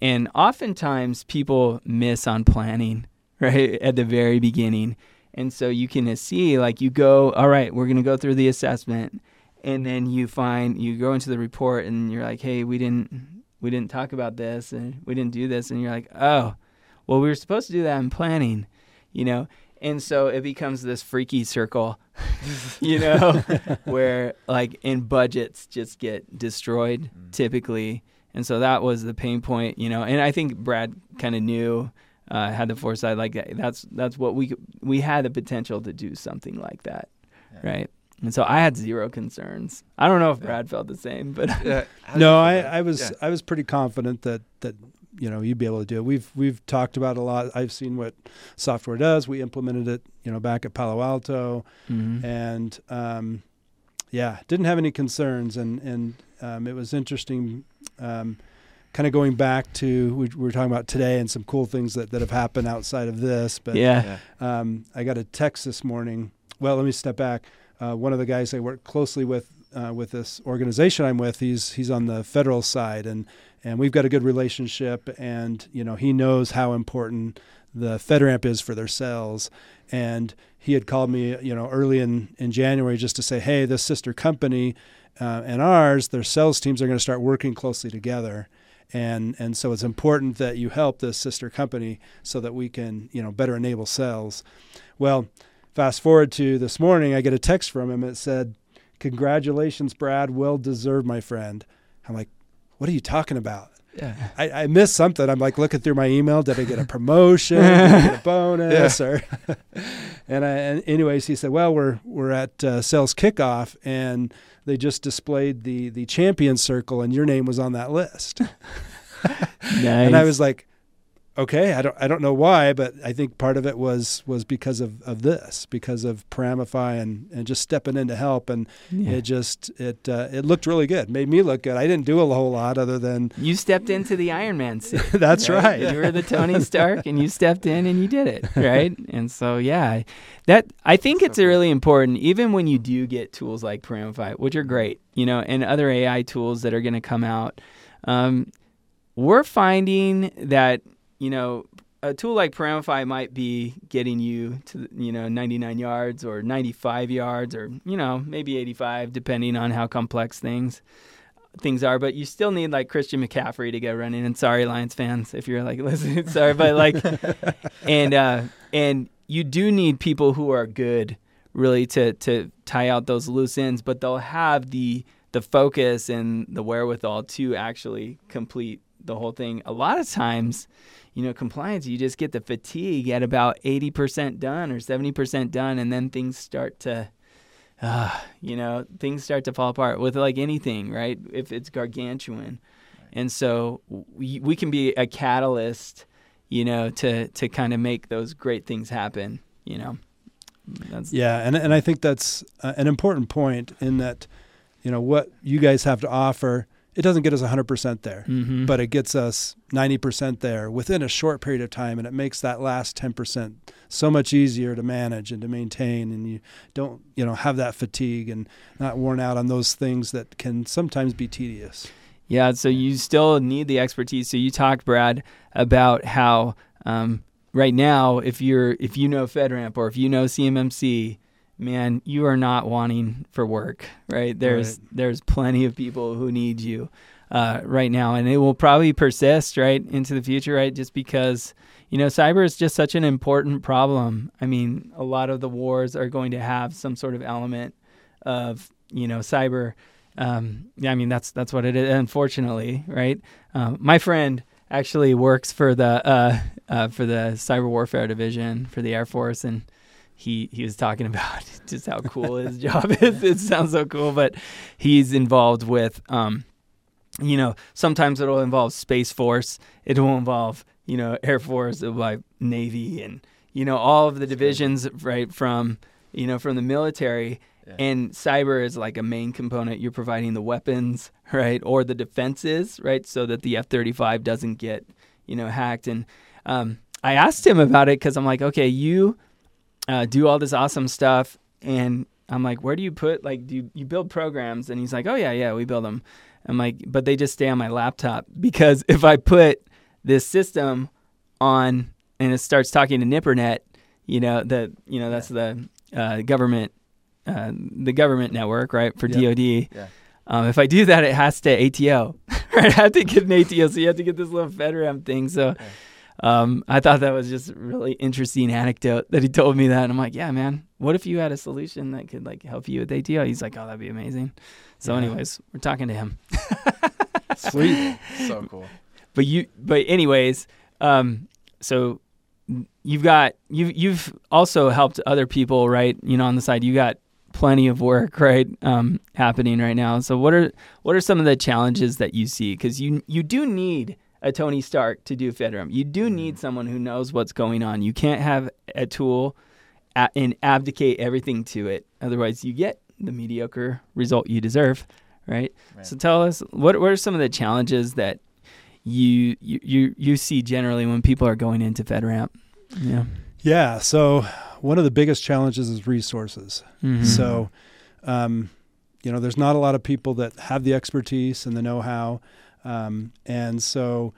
[0.00, 3.06] And oftentimes people miss on planning,
[3.40, 4.96] right, at the very beginning.
[5.32, 8.36] And so you can see, like, you go, all right, we're going to go through
[8.36, 9.22] the assessment.
[9.62, 13.42] And then you find, you go into the report and you're like, hey, we didn't,
[13.60, 15.70] we didn't talk about this and we didn't do this.
[15.70, 16.54] And you're like, oh,
[17.06, 18.66] well, we were supposed to do that in planning,
[19.12, 19.48] you know?
[19.82, 21.98] And so it becomes this freaky circle,
[22.80, 23.32] you know,
[23.84, 27.32] where like in budgets just get destroyed Mm.
[27.32, 28.02] typically.
[28.34, 30.02] And so that was the pain point, you know.
[30.02, 31.90] And I think Brad kind of knew,
[32.30, 33.34] uh, had the foresight like.
[33.56, 37.08] That's that's what we we had the potential to do something like that,
[37.52, 37.70] Yeah.
[37.70, 37.90] right?
[38.22, 39.84] And so I had zero concerns.
[39.98, 40.46] I don't know if Yeah.
[40.46, 41.84] Brad felt the same, but Yeah,
[42.16, 42.76] no, I, feel about it?
[42.78, 43.10] I was Yeah.
[43.22, 44.74] I was pretty confident that that
[45.18, 46.04] you know you'd be able to do it.
[46.04, 47.50] We've we've talked about it a lot.
[47.54, 48.14] I've seen what
[48.56, 49.28] software does.
[49.28, 52.24] We implemented it, you know, back at Palo Alto, Mhm.
[52.24, 53.42] and um,
[54.10, 55.56] yeah, didn't have any concerns.
[55.56, 57.64] And and um, it was interesting,
[57.98, 58.36] um,
[58.92, 61.94] kind of going back to we, we were talking about today and some cool things
[61.94, 63.58] that that have happened outside of this.
[63.58, 64.60] But yeah, Yeah.
[64.60, 66.30] um, I got a text this morning.
[66.60, 67.42] Well, let me step back.
[67.80, 71.40] Uh, one of the guys I work closely with uh, with this organization I'm with,
[71.40, 73.26] he's he's on the federal side, and
[73.64, 75.08] and we've got a good relationship.
[75.18, 77.40] And you know, he knows how important
[77.74, 79.50] the FedRAMP is for their sales.
[79.90, 83.64] And he had called me, you know, early in in January just to say, hey,
[83.64, 84.74] this sister company
[85.20, 88.48] uh, and ours, their sales teams are going to start working closely together.
[88.92, 93.08] And, and so it's important that you help this sister company so that we can
[93.12, 94.44] you know better enable sales.
[94.98, 95.26] Well,
[95.74, 98.04] fast forward to this morning, I get a text from him.
[98.04, 98.54] It said,
[99.00, 100.30] "Congratulations, Brad.
[100.30, 101.64] Well deserved, my friend."
[102.06, 102.28] I'm like,
[102.78, 104.14] "What are you talking about?" Yeah.
[104.36, 105.30] I, I missed something.
[105.30, 106.42] I'm like looking through my email.
[106.42, 107.58] Did I get a promotion?
[107.58, 109.00] Did I get a bonus?
[109.00, 109.22] Or
[110.28, 114.34] and I, and anyways, he said, "Well, we're we're at uh, sales kickoff, and
[114.66, 119.38] they just displayed the the champion circle, and your name was on that list." nice.
[119.84, 120.66] And I was like,
[121.36, 124.44] okay, I don't I don't know why, but I think part of it was was
[124.44, 128.68] because of, of this, because of Paramify and, and just stepping in to help, and
[128.90, 129.12] Yeah.
[129.12, 131.76] it just it uh, it looked really good, made me look good.
[131.76, 135.02] I didn't do a whole lot other than you stepped into the Iron Man suit.
[135.12, 135.80] that's right.
[135.80, 138.96] You were the Tony Stark, and you stepped in and you did it, right?
[139.08, 140.02] and so, yeah,
[140.46, 141.46] that I think it's cool.
[141.46, 145.40] really important, even when you do get tools like Paramify, which are great, you know,
[145.40, 147.60] and other AI tools that are going to come out.
[148.06, 148.52] Um,
[149.16, 150.82] we're finding that
[151.18, 151.66] you know
[152.04, 157.10] a tool like Paramify might be getting you to you know 99 yards or 95
[157.10, 160.82] yards or you know maybe 85 depending on how complex things
[161.60, 161.98] things are.
[161.98, 164.26] But you still need like Christian McCaffrey to get running.
[164.26, 166.28] And sorry Lions fans if you're like listening.
[166.28, 166.96] Sorry but like
[167.88, 171.16] and uh and you do need people who are good
[171.54, 173.80] really to to tie out those loose ends.
[173.80, 179.62] But they'll have the the focus and the wherewithal to actually complete the whole thing.
[179.64, 180.68] A lot of times
[181.14, 185.78] you know compliance you just get the fatigue at about 80% done or 70% done
[185.78, 187.08] and then things start to
[187.80, 191.18] uh, you know things start to fall apart with like anything right?
[191.32, 192.60] If it's gargantuan.
[193.12, 196.06] And so we, we can be a catalyst
[196.48, 199.98] you know to to kind of make those great things happen you know?
[200.66, 204.26] That's Yeah, and and I think that's uh, an important point in that,
[204.82, 208.66] you know, what you guys have to offer it doesn't get us 100% there, Mhm.
[208.66, 211.98] but it gets us 90% there within a short period of time.
[211.98, 216.12] And it makes that last 10% so much easier to manage and to maintain.
[216.12, 216.40] And you
[216.72, 220.66] don't, you know, have that fatigue and not worn out on those things that can
[220.66, 221.88] sometimes be tedious.
[222.26, 224.30] Yeah, so you still need the expertise.
[224.30, 226.54] So you talked, Brad, about how
[226.86, 231.18] um, right now, if you're if you know FedRAMP or if you know CMMC,
[231.58, 234.38] man, you are not wanting for work, right?
[234.38, 234.88] There's Right.
[234.92, 236.88] there's plenty of people who need you
[237.30, 240.74] uh, right now, and it will probably persist right into the future, right?
[240.74, 241.54] Just because
[241.90, 244.30] you know cyber is just such an important problem.
[244.40, 247.74] I mean, a lot of the wars are going to have some sort of element
[248.22, 249.74] of you know cyber.
[250.16, 251.88] Um, yeah, I mean that's that's what it is.
[251.92, 253.20] Unfortunately, right?
[253.54, 256.38] Um, my friend actually works for the uh,
[256.68, 259.62] uh, for the cyber warfare division for the Air Force, and
[260.14, 263.22] he he was talking about just how cool his job is.
[263.22, 264.34] It sounds so cool, but
[264.76, 266.44] he's involved with, um,
[267.20, 271.94] you know, sometimes it'll involve Space Force, it will involve you know Air Force, it'll
[271.94, 275.78] involve Navy, and you know all of the divisions right from
[276.12, 277.40] you know from the military.
[277.66, 277.76] Yeah.
[277.78, 279.80] And cyber is like a main component.
[279.80, 284.84] You're providing the weapons, right, or the defenses, right, so that the F-35 doesn't get,
[285.24, 285.86] you know, hacked.
[285.86, 286.04] And
[286.44, 289.16] um, I asked him about it because I'm like, okay, you
[289.88, 293.56] uh, do all this awesome stuff, and I'm like, where do you put like, do
[293.56, 294.70] you, you build programs?
[294.70, 296.02] And he's like, oh yeah, yeah, we build them.
[296.46, 299.62] I'm like, but they just stay on my laptop because if I put
[300.02, 300.88] this system
[301.40, 303.58] on and it starts talking to NIPRNet,
[304.06, 306.72] you know, the you know that's the uh, government
[307.26, 309.36] uh, the government network, right, for Yep.
[309.36, 309.38] DoD.
[309.74, 309.86] Yeah.
[310.26, 312.16] Um, if I do that, it has to ATO.
[312.54, 315.04] right, I have to get an ATO, so you have to get this little FedRAMP
[315.04, 315.28] thing.
[315.28, 315.54] So,
[316.22, 319.82] um, I thought that was just a really interesting anecdote that he told me that,
[319.84, 322.68] and I'm like, yeah, man, what if you had a solution that could like help
[322.68, 323.24] you with ATO?
[323.24, 324.32] He's like, oh, that'd be amazing.
[324.78, 324.98] So, Yeah.
[325.06, 326.18] anyways, we're talking to him.
[327.36, 327.98] Sweet.
[328.28, 328.66] so cool.
[329.14, 330.46] but you but anyways
[330.80, 331.26] um
[331.60, 332.00] so
[332.84, 336.74] you've got you've you've also helped other people right you know on the side you
[336.74, 336.98] got
[337.32, 341.24] plenty of work right um happening right now so what are what are some of
[341.24, 345.30] the challenges that you see because you you do need a Tony Stark to do
[345.30, 345.70] FedRAMP.
[345.70, 347.82] You do need someone who knows what's going on.
[347.82, 349.36] You can't have a tool
[350.16, 351.86] and abdicate everything to it.
[352.00, 354.86] Otherwise, you get the mediocre result you deserve,
[355.26, 355.52] right?
[355.76, 355.86] Right.
[355.86, 358.18] So tell us what what are some of the challenges that
[358.82, 362.30] you you you, you see generally when people are going into FedRAMP?
[362.80, 363.04] Yeah.
[363.42, 363.78] Yeah.
[363.78, 364.22] So
[364.60, 366.64] one of the biggest challenges is resources.
[366.82, 367.04] Mhm.
[367.04, 367.50] So,
[368.04, 368.48] um,
[369.02, 372.22] you know, there's not a lot of people that have the expertise and the know-how,
[372.64, 374.12] um, and so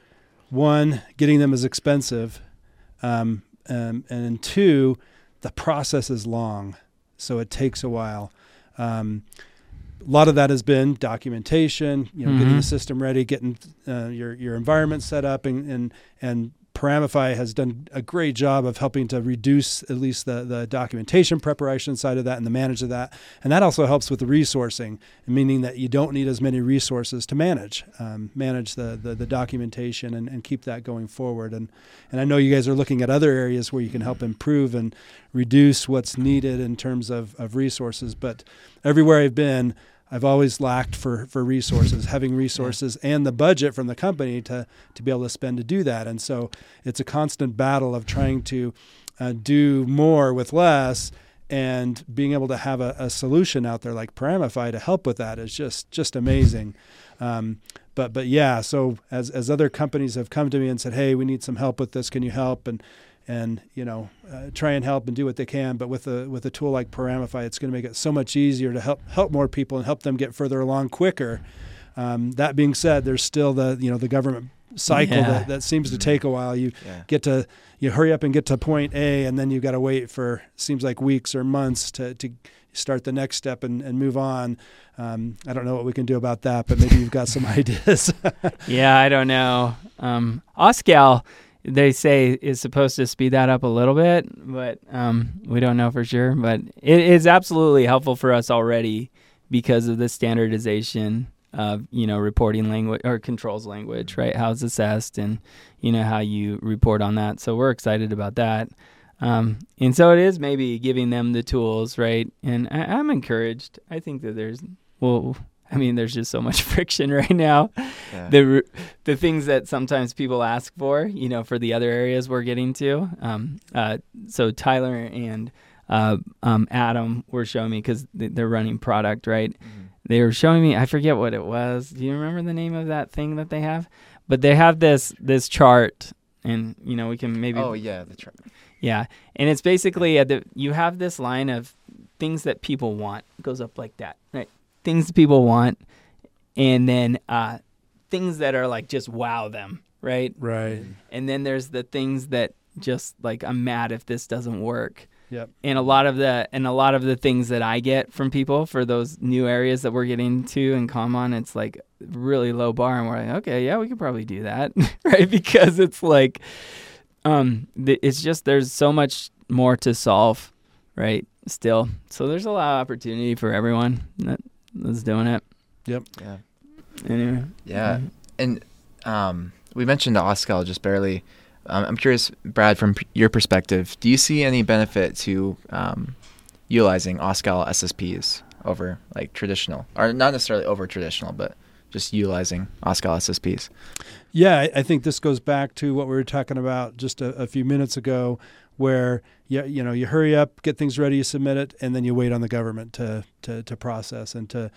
[0.50, 2.40] one, getting them is expensive,
[3.02, 4.96] um, um, and two,
[5.40, 6.76] the process is long,
[7.16, 8.30] so it takes a while.
[8.78, 9.24] Um,
[10.06, 12.58] a lot of that has been documentation, you know, getting Mhm.
[12.58, 17.54] the system ready, getting uh, your your environment set up, and and and Paramify has
[17.54, 22.18] done a great job of helping to reduce at least the the documentation preparation side
[22.18, 25.62] of that and the manage of that, and that also helps with the resourcing, meaning
[25.62, 30.12] that you don't need as many resources to manage um, manage the, the the documentation
[30.12, 31.54] and, and keep that going forward.
[31.54, 31.72] And
[32.12, 34.74] and I know you guys are looking at other areas where you can help improve
[34.74, 34.94] and
[35.32, 38.44] reduce what's needed in terms of, of resources, but
[38.84, 39.74] everywhere I've been.
[40.10, 44.66] I've always lacked for, for resources, having resources and the budget from the company to,
[44.94, 46.06] to be able to spend to do that.
[46.06, 46.50] And so
[46.84, 48.72] it's a constant battle of trying to
[49.18, 51.10] uh, do more with less
[51.48, 55.16] and being able to have a, a solution out there like Paramify to help with
[55.18, 56.74] that is just just amazing.
[57.20, 57.60] Um,
[57.94, 61.14] but but yeah, so as as other companies have come to me and said, hey,
[61.14, 62.66] we need some help with this, can you help?
[62.66, 62.82] And
[63.28, 65.76] and you know uh, try and help and do what they can.
[65.76, 68.36] But with a with a tool like Paramify, it's going to make it so much
[68.36, 71.40] easier to help help more people and help them get further along quicker.
[71.96, 75.30] Um, that being said, there's still the you know the government cycle Yeah.
[75.30, 76.54] that, that seems to take a while.
[76.54, 77.02] You Yeah.
[77.06, 77.46] get to
[77.78, 80.42] you hurry up and get to point A, and then you've got to wait for
[80.56, 82.30] seems like weeks or months to to
[82.72, 84.58] start the next step and, and move on.
[84.98, 87.46] Um, I don't know what we can do about that, but maybe you've got some
[87.58, 88.12] ideas.
[88.66, 89.76] Yeah, I don't know.
[89.98, 91.24] Um, OSCAL,
[91.66, 95.76] they say is supposed to speed that up a little bit, but um, we don't
[95.76, 96.34] know for sure.
[96.34, 99.10] But it is absolutely helpful for us already
[99.50, 104.36] because of the standardization of you know reporting language or controls language, right?
[104.36, 105.38] How it's assessed and
[105.80, 107.40] you know how you report on that.
[107.40, 108.68] So we're excited about that.
[109.20, 112.30] Um, and so it is maybe giving them the tools, right?
[112.42, 113.80] And I, I'm encouraged.
[113.90, 114.60] I think that there's
[115.00, 115.36] well,
[115.72, 117.70] I mean, there's just so much friction right now
[118.12, 118.28] Yeah.
[118.30, 118.62] the
[119.04, 122.72] the things that sometimes people ask for, you know, for the other areas we're getting
[122.74, 123.08] to.
[123.20, 123.98] Um, uh,
[124.28, 125.50] so Tyler and
[125.88, 129.52] uh, um, Adam were showing me because they're running product, right?
[129.52, 129.88] Mhm.
[130.08, 130.76] they were showing me.
[130.76, 131.90] I forget what it was.
[131.90, 133.88] Do you remember the name of that thing that they have?
[134.28, 137.58] But they have this this chart, and you know we can maybe.
[137.60, 138.34] Oh yeah, the chart.
[138.80, 141.72] Yeah, and it's basically at the you have this line of
[142.18, 144.48] things that people want it goes up like that, right?
[144.86, 145.80] Things people want,
[146.56, 147.58] and then uh,
[148.08, 150.32] things that are like just wow them, right?
[150.38, 150.84] Right.
[151.10, 155.08] And then there's the things that just like I'm mad if this doesn't work.
[155.30, 155.50] Yep.
[155.64, 158.30] And a lot of the and a lot of the things that I get from
[158.30, 162.72] people for those new areas that we're getting to in Common, it's like really low
[162.72, 164.72] bar, and we're like, okay, yeah, we could probably do that,
[165.04, 165.28] right?
[165.28, 166.40] Because it's like,
[167.24, 170.52] um, th- it's just there's so much more to solve,
[170.94, 171.26] right?
[171.48, 174.38] Still, so there's a lot of opportunity for everyone that
[174.82, 175.42] that's doing it.
[175.86, 176.02] Yep.
[176.20, 176.36] Yeah.
[177.08, 177.98] Anyway, Yeah.
[177.98, 178.10] Mhm.
[178.38, 178.64] And
[179.04, 181.22] um, we mentioned OSCAL just barely.
[181.66, 186.14] Um, I'm curious, Brad, from p- your perspective, do you see any benefit to um,
[186.68, 191.56] utilizing OSCAL SSPs over like traditional, or not necessarily over traditional, but
[191.90, 193.68] just utilizing OSCAL SSPs?
[194.32, 197.28] Yeah, I, I think this goes back to what we were talking about just a,
[197.36, 198.38] a few minutes ago,
[198.76, 202.04] where you, you know you hurry up, get things ready, you submit it, and then
[202.04, 204.70] you wait on the government to to, to process and to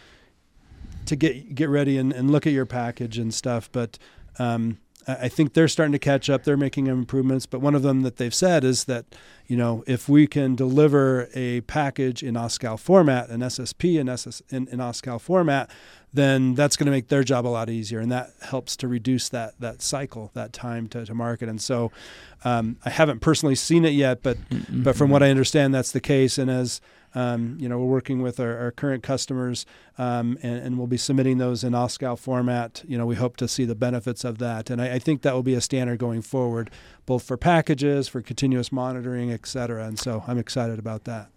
[1.05, 3.71] to get get ready and, and look at your package and stuff.
[3.71, 3.97] But
[4.37, 6.43] um, I I think they're starting to catch up.
[6.43, 7.45] They're making improvements.
[7.45, 9.05] But one of them that they've said is that
[9.49, 14.41] you know if we can deliver a package in OSCAL format, an SSP in, SS,
[14.49, 15.69] in, in OSCAL format,
[16.13, 19.27] then that's going to make their job a lot easier, and that helps to reduce
[19.29, 21.49] that that cycle, that time to, to market.
[21.49, 21.91] And so,
[22.45, 24.83] um, I haven't personally seen it yet, but Mm-hmm.
[24.83, 26.37] but from what I understand, that's the case.
[26.37, 26.79] And as
[27.15, 29.65] um, you know, we're working with our, our current customers,
[29.97, 32.83] um, and, and we'll be submitting those in OSCAL format.
[32.87, 35.33] You know, we hope to see the benefits of that, and I, I think that
[35.33, 36.69] will be a standard going forward,
[37.09, 39.83] both for packages, for continuous monitoring, et cetera.
[39.85, 41.29] And so, I'm excited about that.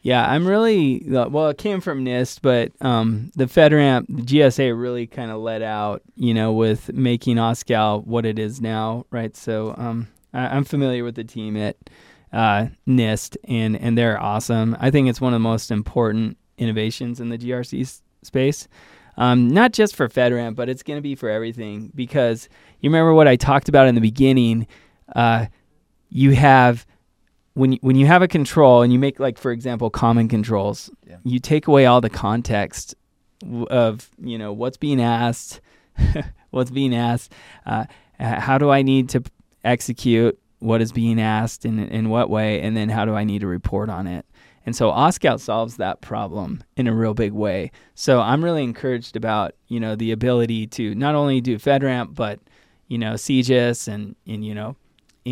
[0.00, 1.48] Yeah, I'm really well.
[1.50, 6.00] It came from NIST, but um, the FedRAMP, the GSA really kind of let out,
[6.16, 9.36] you know, with making OSCAL what it is now, right?
[9.36, 11.76] So um, I, I'm familiar with the team at
[12.32, 14.78] uh, NIST, and and they're awesome.
[14.80, 18.66] I think it's one of the most important innovations in the GRC s- space.
[19.18, 22.48] Um, not just for FedRAMP, but it's going to be for everything because
[22.80, 24.68] you remember what I talked about in the beginning.
[25.14, 25.46] Uh,
[26.10, 26.86] you have
[27.54, 30.90] when you, when you have a control and you make like for example common controls,
[31.08, 31.16] Yeah.
[31.24, 32.94] you take away all the context
[33.70, 35.60] of you know what's being asked,
[36.50, 37.32] what's being asked,
[37.66, 37.84] uh,
[38.18, 39.22] how do I need to
[39.64, 43.40] execute what is being asked in in what way, and then how do I need
[43.40, 44.24] to report on it.
[44.66, 47.70] And so OSCAL solves that problem in a real big way.
[47.94, 52.38] So I'm really encouraged about you know the ability to not only do FedRAMP but
[52.86, 54.76] you know CJIS and and you know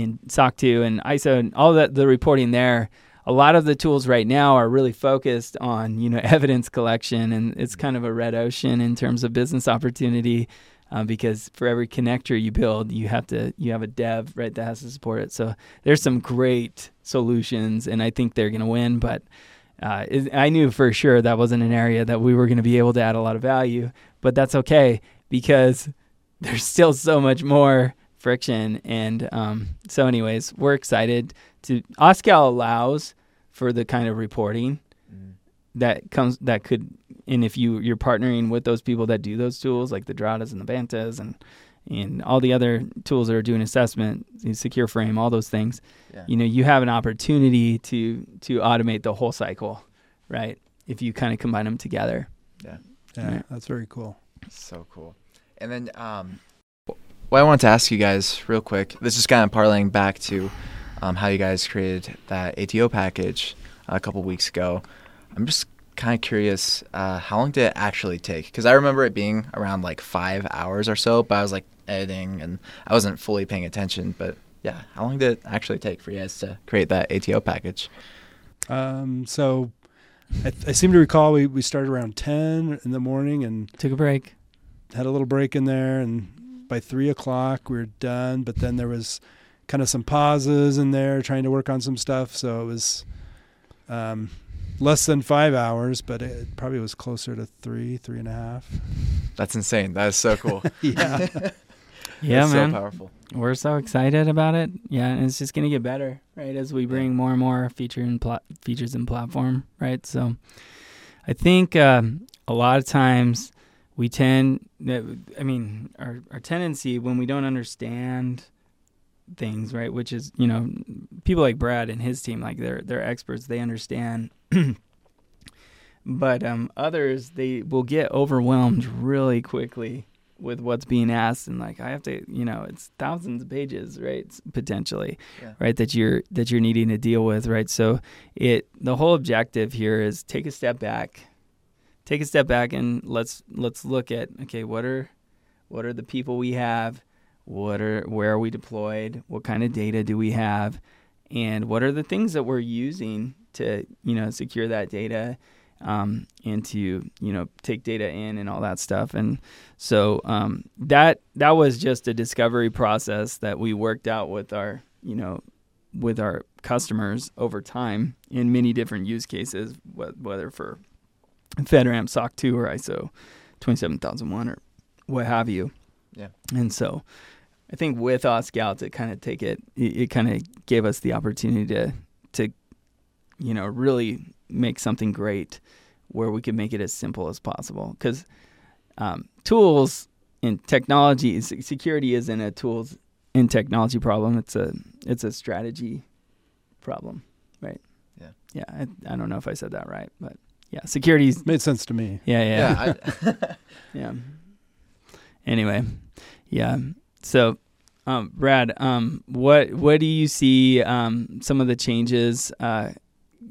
[0.02, 2.88] in SOC 2 and ISO and all that the reporting there.
[3.28, 7.32] A lot of the tools right now are really focused on you know evidence collection,
[7.32, 10.48] and it's kind of a red ocean in terms of business opportunity.
[10.92, 14.54] Uh, because for every connector you build, you have to you have a dev right
[14.54, 15.32] that has to support it.
[15.32, 19.00] So there's some great solutions, and I think they're going to win.
[19.00, 19.22] But
[19.82, 22.62] uh, is- I knew for sure that wasn't an area that we were going to
[22.62, 23.90] be able to add a lot of value.
[24.20, 25.88] But that's okay because
[26.40, 27.94] there's still so much more
[28.26, 28.80] friction.
[28.84, 31.80] And um, so, anyways, we're excited to.
[32.00, 33.14] OSCAL allows
[33.52, 34.80] for the kind of reporting
[35.76, 36.88] that comes that could,
[37.28, 40.50] and if you you're partnering with those people that do those tools, like the Dratas
[40.50, 41.36] and the Vantas and
[41.88, 45.80] and all the other tools that are doing assessment, Secureframe, all those things,
[46.12, 46.24] Yeah.
[46.26, 49.84] you know, you have an opportunity to to automate the whole cycle,
[50.28, 50.58] right?
[50.88, 52.26] If you kind of combine them together.
[52.64, 52.78] Yeah,
[53.16, 53.44] Right.
[53.50, 54.16] that's very cool.
[54.50, 55.14] So cool.
[55.58, 56.40] And then, um,
[57.28, 58.94] what I wanted to ask you guys real quick.
[59.00, 60.50] This is kind of parlaying back to
[61.02, 63.56] um, how you guys created that ATO package
[63.88, 64.82] a couple weeks ago.
[65.36, 68.46] I'm just kind of curious, uh, how long did it actually take?
[68.46, 71.64] Because I remember it being around like five hours or so, but I was like
[71.88, 74.14] editing and I wasn't fully paying attention.
[74.16, 77.40] But yeah, how long did it actually take for you guys to create that ATO
[77.40, 77.88] package?
[78.68, 79.70] Um, so,
[80.44, 83.92] I, I seem to recall we, we started around ten in the morning and Took
[83.92, 84.34] a break.
[84.92, 86.28] had a little break in there, and
[86.68, 88.42] by three o'clock we were done.
[88.42, 89.20] But then there was
[89.66, 92.34] kind of some pauses in there, trying to work on some stuff.
[92.36, 93.04] So it was
[93.88, 94.30] um,
[94.78, 98.68] less than five hours, but it probably was closer to three, three and a half.
[99.36, 99.94] That's insane.
[99.94, 100.62] That is so cool.
[100.82, 101.26] Yeah,
[102.22, 102.70] Yeah, That's man.
[102.70, 103.10] So powerful.
[103.34, 104.70] We're so excited about it.
[104.88, 106.56] Yeah, and it's just gonna get better, right?
[106.56, 110.04] As we bring more and more feature and pla- features and platform, right?
[110.06, 110.36] So,
[111.26, 113.52] I think um, a lot of times
[113.96, 118.44] we tend, I mean, our our tendency when we don't understand
[119.36, 119.92] things, right?
[119.92, 120.68] Which is, you know,
[121.24, 123.46] people like Brad and his team, like they're they're experts.
[123.46, 124.30] They understand
[126.04, 130.06] but um, others they will get overwhelmed really quickly
[130.38, 133.98] with what's being asked and like I have to you know it's thousands of pages
[133.98, 135.54] right potentially Yeah.
[135.58, 138.00] right that you're that you're needing to deal with right so
[138.34, 141.26] it the whole objective here is take a step back
[142.06, 145.10] take a step back and let's let's look at okay what are
[145.68, 147.02] what are the people we have?
[147.44, 149.22] What are where are we deployed?
[149.26, 150.80] What kind of data do we have?
[151.30, 155.38] And what are the things that we're using to you know secure that data
[155.80, 159.14] um, and to you know take data in and all that stuff.
[159.14, 159.40] And
[159.76, 164.82] so um, that that was just a discovery process that we worked out with our
[165.02, 165.40] you know
[165.92, 170.78] with our customers over time in many different use cases whether for
[171.56, 173.10] FedRAMP SOC 2 or ISO
[173.60, 174.58] 27001 or
[175.06, 175.70] what have you
[176.14, 176.28] Yeah.
[176.54, 177.02] and so
[177.72, 181.00] I think with OSCAL to kind of take it, it, it kind of gave us
[181.00, 181.92] the opportunity to,
[182.34, 182.52] to,
[183.40, 185.58] you know, really make something great
[186.08, 187.96] where we could make it as simple as possible.
[187.98, 188.24] Because
[188.98, 190.06] um, tools
[190.44, 192.96] and technology, se- security isn't a tools
[193.34, 194.38] and technology problem.
[194.38, 194.72] It's a
[195.04, 196.04] it's a strategy
[196.80, 197.24] problem,
[197.60, 197.80] right?
[198.20, 198.28] Yeah.
[198.52, 198.64] Yeah.
[198.68, 198.82] I,
[199.12, 200.36] I don't know if I said that right, but
[200.70, 202.20] yeah, security's Made sense to me.
[202.24, 202.94] yeah yeah
[203.24, 203.32] Yeah.
[203.40, 203.56] I,
[203.94, 204.12] yeah.
[205.46, 205.82] Anyway,
[206.48, 206.78] yeah.
[207.22, 207.58] So,
[208.06, 212.90] um, Brad, um, what what do you see um, some of the changes uh,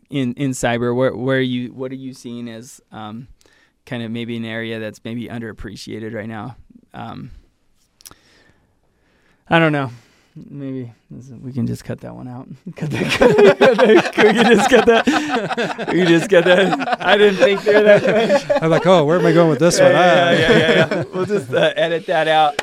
[0.09, 0.93] in in cyber?
[0.95, 3.27] Where where are you what are you seeing as um,
[3.85, 6.57] kind of maybe an area that's maybe underappreciated right now?
[6.93, 7.31] Um,
[9.49, 9.91] I don't know.
[10.35, 12.47] Maybe is- we can just cut that one out.
[12.75, 14.11] Cut that.
[14.13, 15.87] Can we just cut that?
[15.89, 17.01] We can just cut that.
[17.01, 18.61] I didn't think through that much.
[18.61, 19.93] I'm like, oh, where am I going with this Yeah, one?
[19.93, 20.31] yeah, Ah.
[20.31, 21.03] yeah, yeah, yeah.
[21.13, 22.59] We'll just uh, edit that out.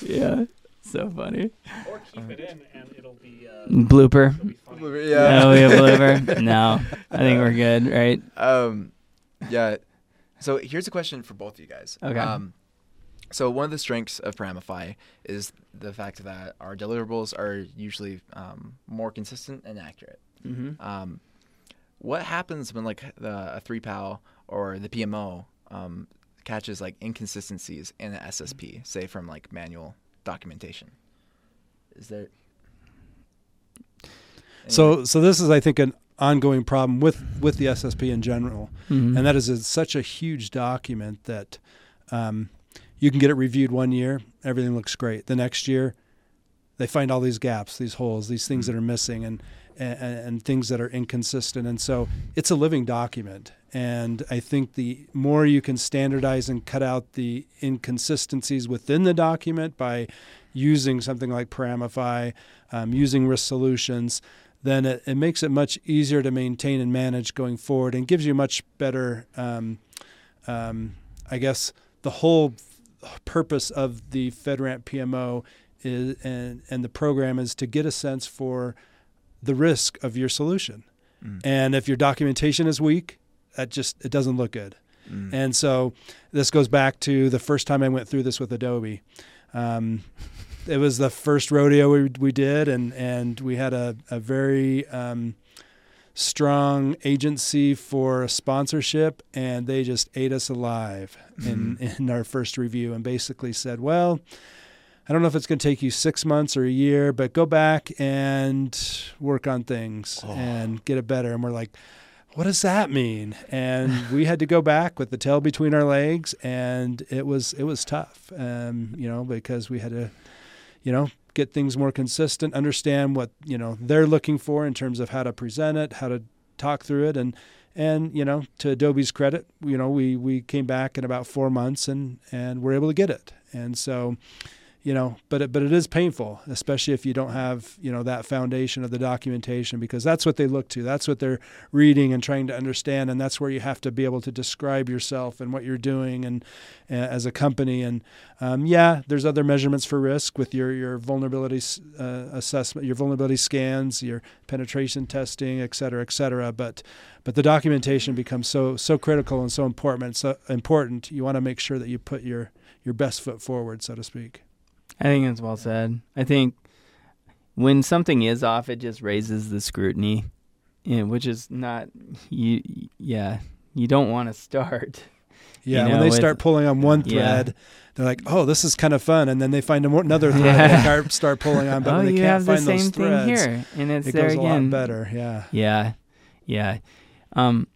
[0.00, 0.44] yeah,
[0.82, 1.50] so funny.
[1.88, 4.34] Or keep it in and it'll be uh, Blooper.
[4.34, 5.10] it'll be funny.
[5.10, 5.42] yeah.
[5.44, 6.40] Oh, we have blooper.
[6.42, 6.80] No,
[7.10, 8.22] I think we're good, right?
[8.36, 8.92] Um,
[9.50, 9.76] yeah.
[10.44, 11.98] So here's a question for both of you guys.
[12.02, 12.18] Okay.
[12.18, 12.52] Um,
[13.32, 14.92] so one of the strengths of Paramify
[15.24, 20.20] is the fact that our deliverables are usually um, more consistent and accurate.
[20.46, 20.80] Mm-hmm.
[20.86, 21.20] Um,
[21.98, 26.08] what happens when like the a three PAO or the PMO um,
[26.44, 30.90] catches like inconsistencies in an SSP, say from like manual documentation?
[31.96, 32.28] Is there
[34.66, 38.70] So, so this is, I think, an ongoing problem with with the SSP in general,
[38.90, 39.16] Mm-hmm.
[39.16, 41.58] and that is it's such a huge document that
[42.10, 42.50] um,
[42.98, 45.26] you can get it reviewed one year, everything looks great.
[45.26, 45.94] The next year,
[46.76, 49.42] they find all these gaps, these holes, these things that are missing, and
[49.76, 51.66] and, and things that are inconsistent.
[51.66, 53.52] And so it's a living document.
[53.72, 59.12] And I think the more you can standardize and cut out the inconsistencies within the
[59.14, 60.06] document by
[60.52, 62.30] using something like Paramify,
[62.70, 64.22] um, using risk solutions,
[64.64, 68.26] then it, it makes it much easier to maintain and manage going forward and gives
[68.26, 69.78] you much better, um,
[70.46, 70.96] um,
[71.30, 72.54] I guess, the whole
[73.26, 75.44] purpose of the FedRAMP PMO
[75.82, 78.74] is, and, and the program is to get a sense for
[79.42, 80.84] the risk of your solution.
[81.22, 81.40] Mm.
[81.44, 83.18] And if your documentation is weak,
[83.56, 84.76] that just it doesn't look good.
[85.10, 85.32] Mm.
[85.32, 85.92] And so
[86.32, 89.02] this goes back to the first time I went through this with Adobe.
[89.52, 90.04] Um,
[90.66, 94.86] it was the first rodeo we, we did, and, and we had a, a very
[94.88, 95.34] um,
[96.14, 102.92] strong agency for sponsorship, and they just ate us alive in, in our first review
[102.94, 104.20] and basically said, well,
[105.08, 107.32] I don't know if it's going to take you six months or a year, but
[107.32, 108.78] go back and
[109.20, 110.30] work on things Oh.
[110.32, 111.32] and get it better.
[111.32, 111.76] And we're like,
[112.34, 113.36] what does that mean?
[113.50, 117.52] And we had to go back with the tail between our legs, and it was
[117.52, 120.10] it was tough, um, you know, because we had to,
[120.84, 125.00] you know, get things more consistent, understand what you know they're looking for in terms
[125.00, 126.22] of how to present it, how to
[126.56, 127.34] talk through it, and
[127.74, 131.50] and you know, to Adobe's credit, you know, we we came back in about four
[131.50, 134.16] months and and we're able to get it, and so
[134.84, 138.02] you know but it, but it is painful especially if you don't have you know
[138.02, 141.40] that foundation of the documentation because that's what they look to that's what they're
[141.72, 144.88] reading and trying to understand and that's where you have to be able to describe
[144.88, 146.44] yourself and what you're doing and
[146.88, 147.82] as a company.
[147.82, 148.02] And
[148.40, 151.60] um, yeah there's other measurements for risk with your your vulnerability
[151.98, 156.52] uh, assessment your vulnerability scans your penetration testing et cetera et cetera.
[156.52, 156.82] But
[157.24, 161.40] but the documentation becomes so so critical and so important so important you want to
[161.40, 162.50] make sure that you put your
[162.82, 164.42] your best foot forward so to speak
[165.00, 166.00] I think that's well said.
[166.16, 166.54] I think
[167.54, 170.24] when something is off, it just raises the scrutiny,
[170.84, 171.88] you know, which is not
[172.30, 172.62] you.
[172.98, 173.38] Yeah,
[173.74, 175.04] you don't want to start.
[175.66, 177.42] Yeah, know, when they start pulling on one Yeah.
[177.42, 177.54] thread,
[177.94, 181.00] they're like, "Oh, this is kind of fun," and then they find another thread Yeah.
[181.00, 181.82] they start, pulling on.
[181.84, 183.90] But oh, when they you can't have the find those same thing threads, here, and
[183.90, 185.08] it's it there goes a lot better.
[185.10, 185.92] Yeah, Yeah,
[186.44, 186.78] yeah.
[187.32, 187.66] Um,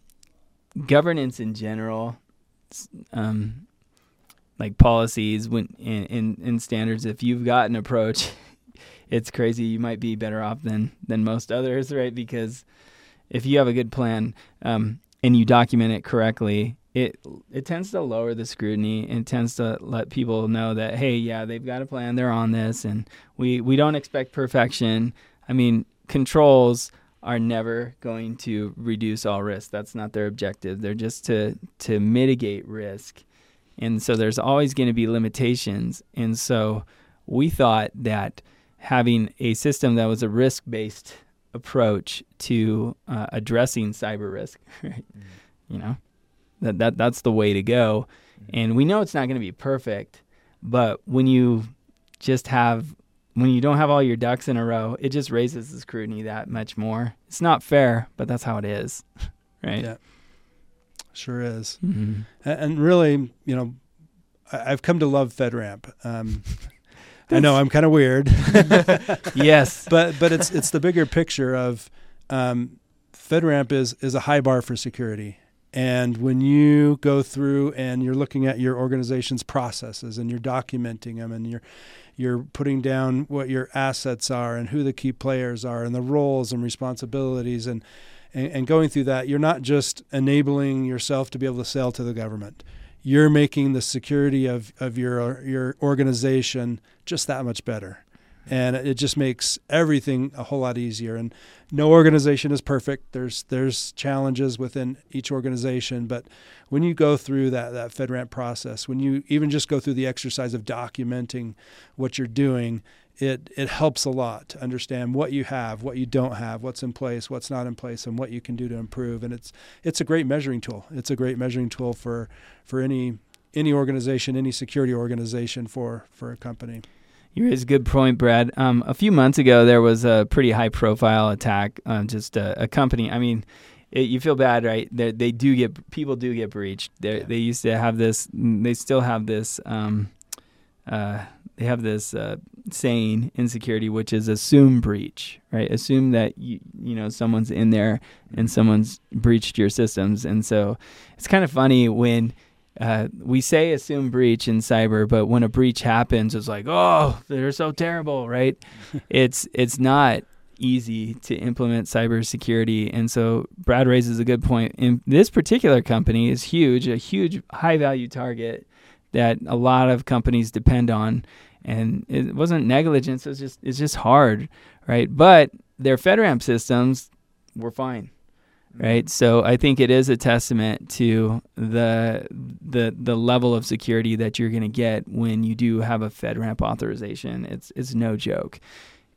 [0.85, 2.17] governance in general,
[3.11, 3.65] um,
[4.59, 7.05] like policies when and, and, and standards.
[7.05, 8.31] If you've got an approach,
[9.09, 9.63] it's crazy.
[9.63, 12.13] You might be better off than than most others, right?
[12.13, 12.65] Because
[13.29, 17.19] if you have a good plan um, and you document it correctly, it
[17.51, 21.45] it tends to lower the scrutiny and tends to let people know that hey, yeah,
[21.45, 22.15] they've got a plan.
[22.15, 25.13] They're on this, and we we don't expect perfection.
[25.47, 26.91] I mean, controls
[27.21, 29.71] are never going to reduce all risk.
[29.71, 30.81] That's not their objective.
[30.81, 33.23] They're just to to mitigate risk.
[33.79, 36.03] And so there's always going to be limitations.
[36.13, 36.83] And so
[37.25, 38.41] we thought that
[38.77, 41.15] having a system that was a risk-based
[41.53, 45.05] approach to uh, addressing cyber risk, right?
[45.69, 45.97] you know,
[46.61, 48.07] that that that's the way to go.
[48.53, 50.21] And we know it's not going to be perfect,
[50.61, 51.63] but when you
[52.19, 52.95] just have
[53.33, 56.23] when you don't have all your ducks in a row, it just raises the scrutiny
[56.23, 57.15] that much more.
[57.27, 59.03] It's not fair, but that's how it is,
[59.63, 59.83] right?
[59.83, 59.97] Yeah.
[61.19, 61.77] Sure is.
[61.85, 62.25] Mhm.
[62.45, 63.75] A- And really, you know,
[64.51, 65.91] I- I've come to love FedRAMP.
[66.03, 66.41] Um,
[67.29, 68.27] I know I'm kind of weird,
[69.35, 69.85] yes.
[69.89, 71.89] but but it's it's the bigger picture of
[72.31, 72.79] um,
[73.13, 75.37] FedRAMP is is a high bar for security.
[75.71, 81.17] And when you go through and you're looking at your organization's processes and you're documenting
[81.17, 81.61] them and you're
[82.15, 86.01] you're putting down what your assets are and who the key players are and the
[86.01, 87.83] roles and responsibilities and
[88.33, 91.91] and, and going through that, you're not just enabling yourself to be able to sell
[91.93, 92.63] to the government.
[93.01, 98.03] You're making the security of, of your your organization just that much better.
[98.51, 101.15] And it just makes everything a whole lot easier.
[101.15, 101.33] And
[101.71, 103.11] no organization is perfect.
[103.11, 106.25] There's there's challenges within each organization, but
[106.69, 110.07] when you go through that that FedRAMP process, when you even just go through the
[110.07, 111.55] exercise of documenting
[111.95, 112.81] what you're doing,
[113.19, 116.81] it it helps a lot to understand what you have, what you don't have, what's
[116.83, 119.23] in place, what's not in place, and what you can do to improve.
[119.23, 119.51] And it's
[119.83, 120.85] it's a great measuring tool.
[120.89, 122.29] It's a great measuring tool for
[122.63, 123.17] for any
[123.53, 126.81] any organization, any security organization for for a company.
[127.35, 128.51] You raise a good point, Brad.
[128.57, 132.67] Um, a few months ago, there was a pretty high-profile attack on just a, a
[132.67, 133.11] company.
[133.11, 133.45] I mean,
[133.91, 134.89] it, you feel bad, right?
[134.91, 136.91] They, they do get people do get breached.
[136.99, 137.23] They Yeah.
[137.27, 138.27] they used to have this.
[138.33, 139.59] They still have this.
[139.65, 140.09] Um,
[140.87, 142.37] uh, they have this uh,
[142.73, 145.71] saying in security, which is assume breach, right?
[145.71, 147.99] Assume that you you know someone's in there
[148.35, 150.77] and someone's breached your systems, and so
[151.17, 152.33] it's kind of funny when
[152.79, 157.19] uh, we say assume breach in cyber, but when a breach happens, it's like, oh,
[157.27, 158.57] they're so terrible, right?
[159.09, 160.23] it's it's not
[160.57, 164.75] easy to implement cybersecurity, and so Brad raises a good point.
[164.77, 168.65] And this particular company is huge, a huge high value target
[169.11, 171.25] that a lot of companies depend on,
[171.65, 173.27] and it wasn't negligence.
[173.27, 174.49] It's just it's just hard,
[174.87, 175.13] right?
[175.15, 177.09] But their FedRAMP systems
[177.55, 178.11] were fine
[178.77, 179.09] right?
[179.09, 184.39] So i think it is a testament to the the the level of security that
[184.39, 187.45] you're going to get when you do have a fedramp authorization.
[187.45, 188.59] It's it's no joke.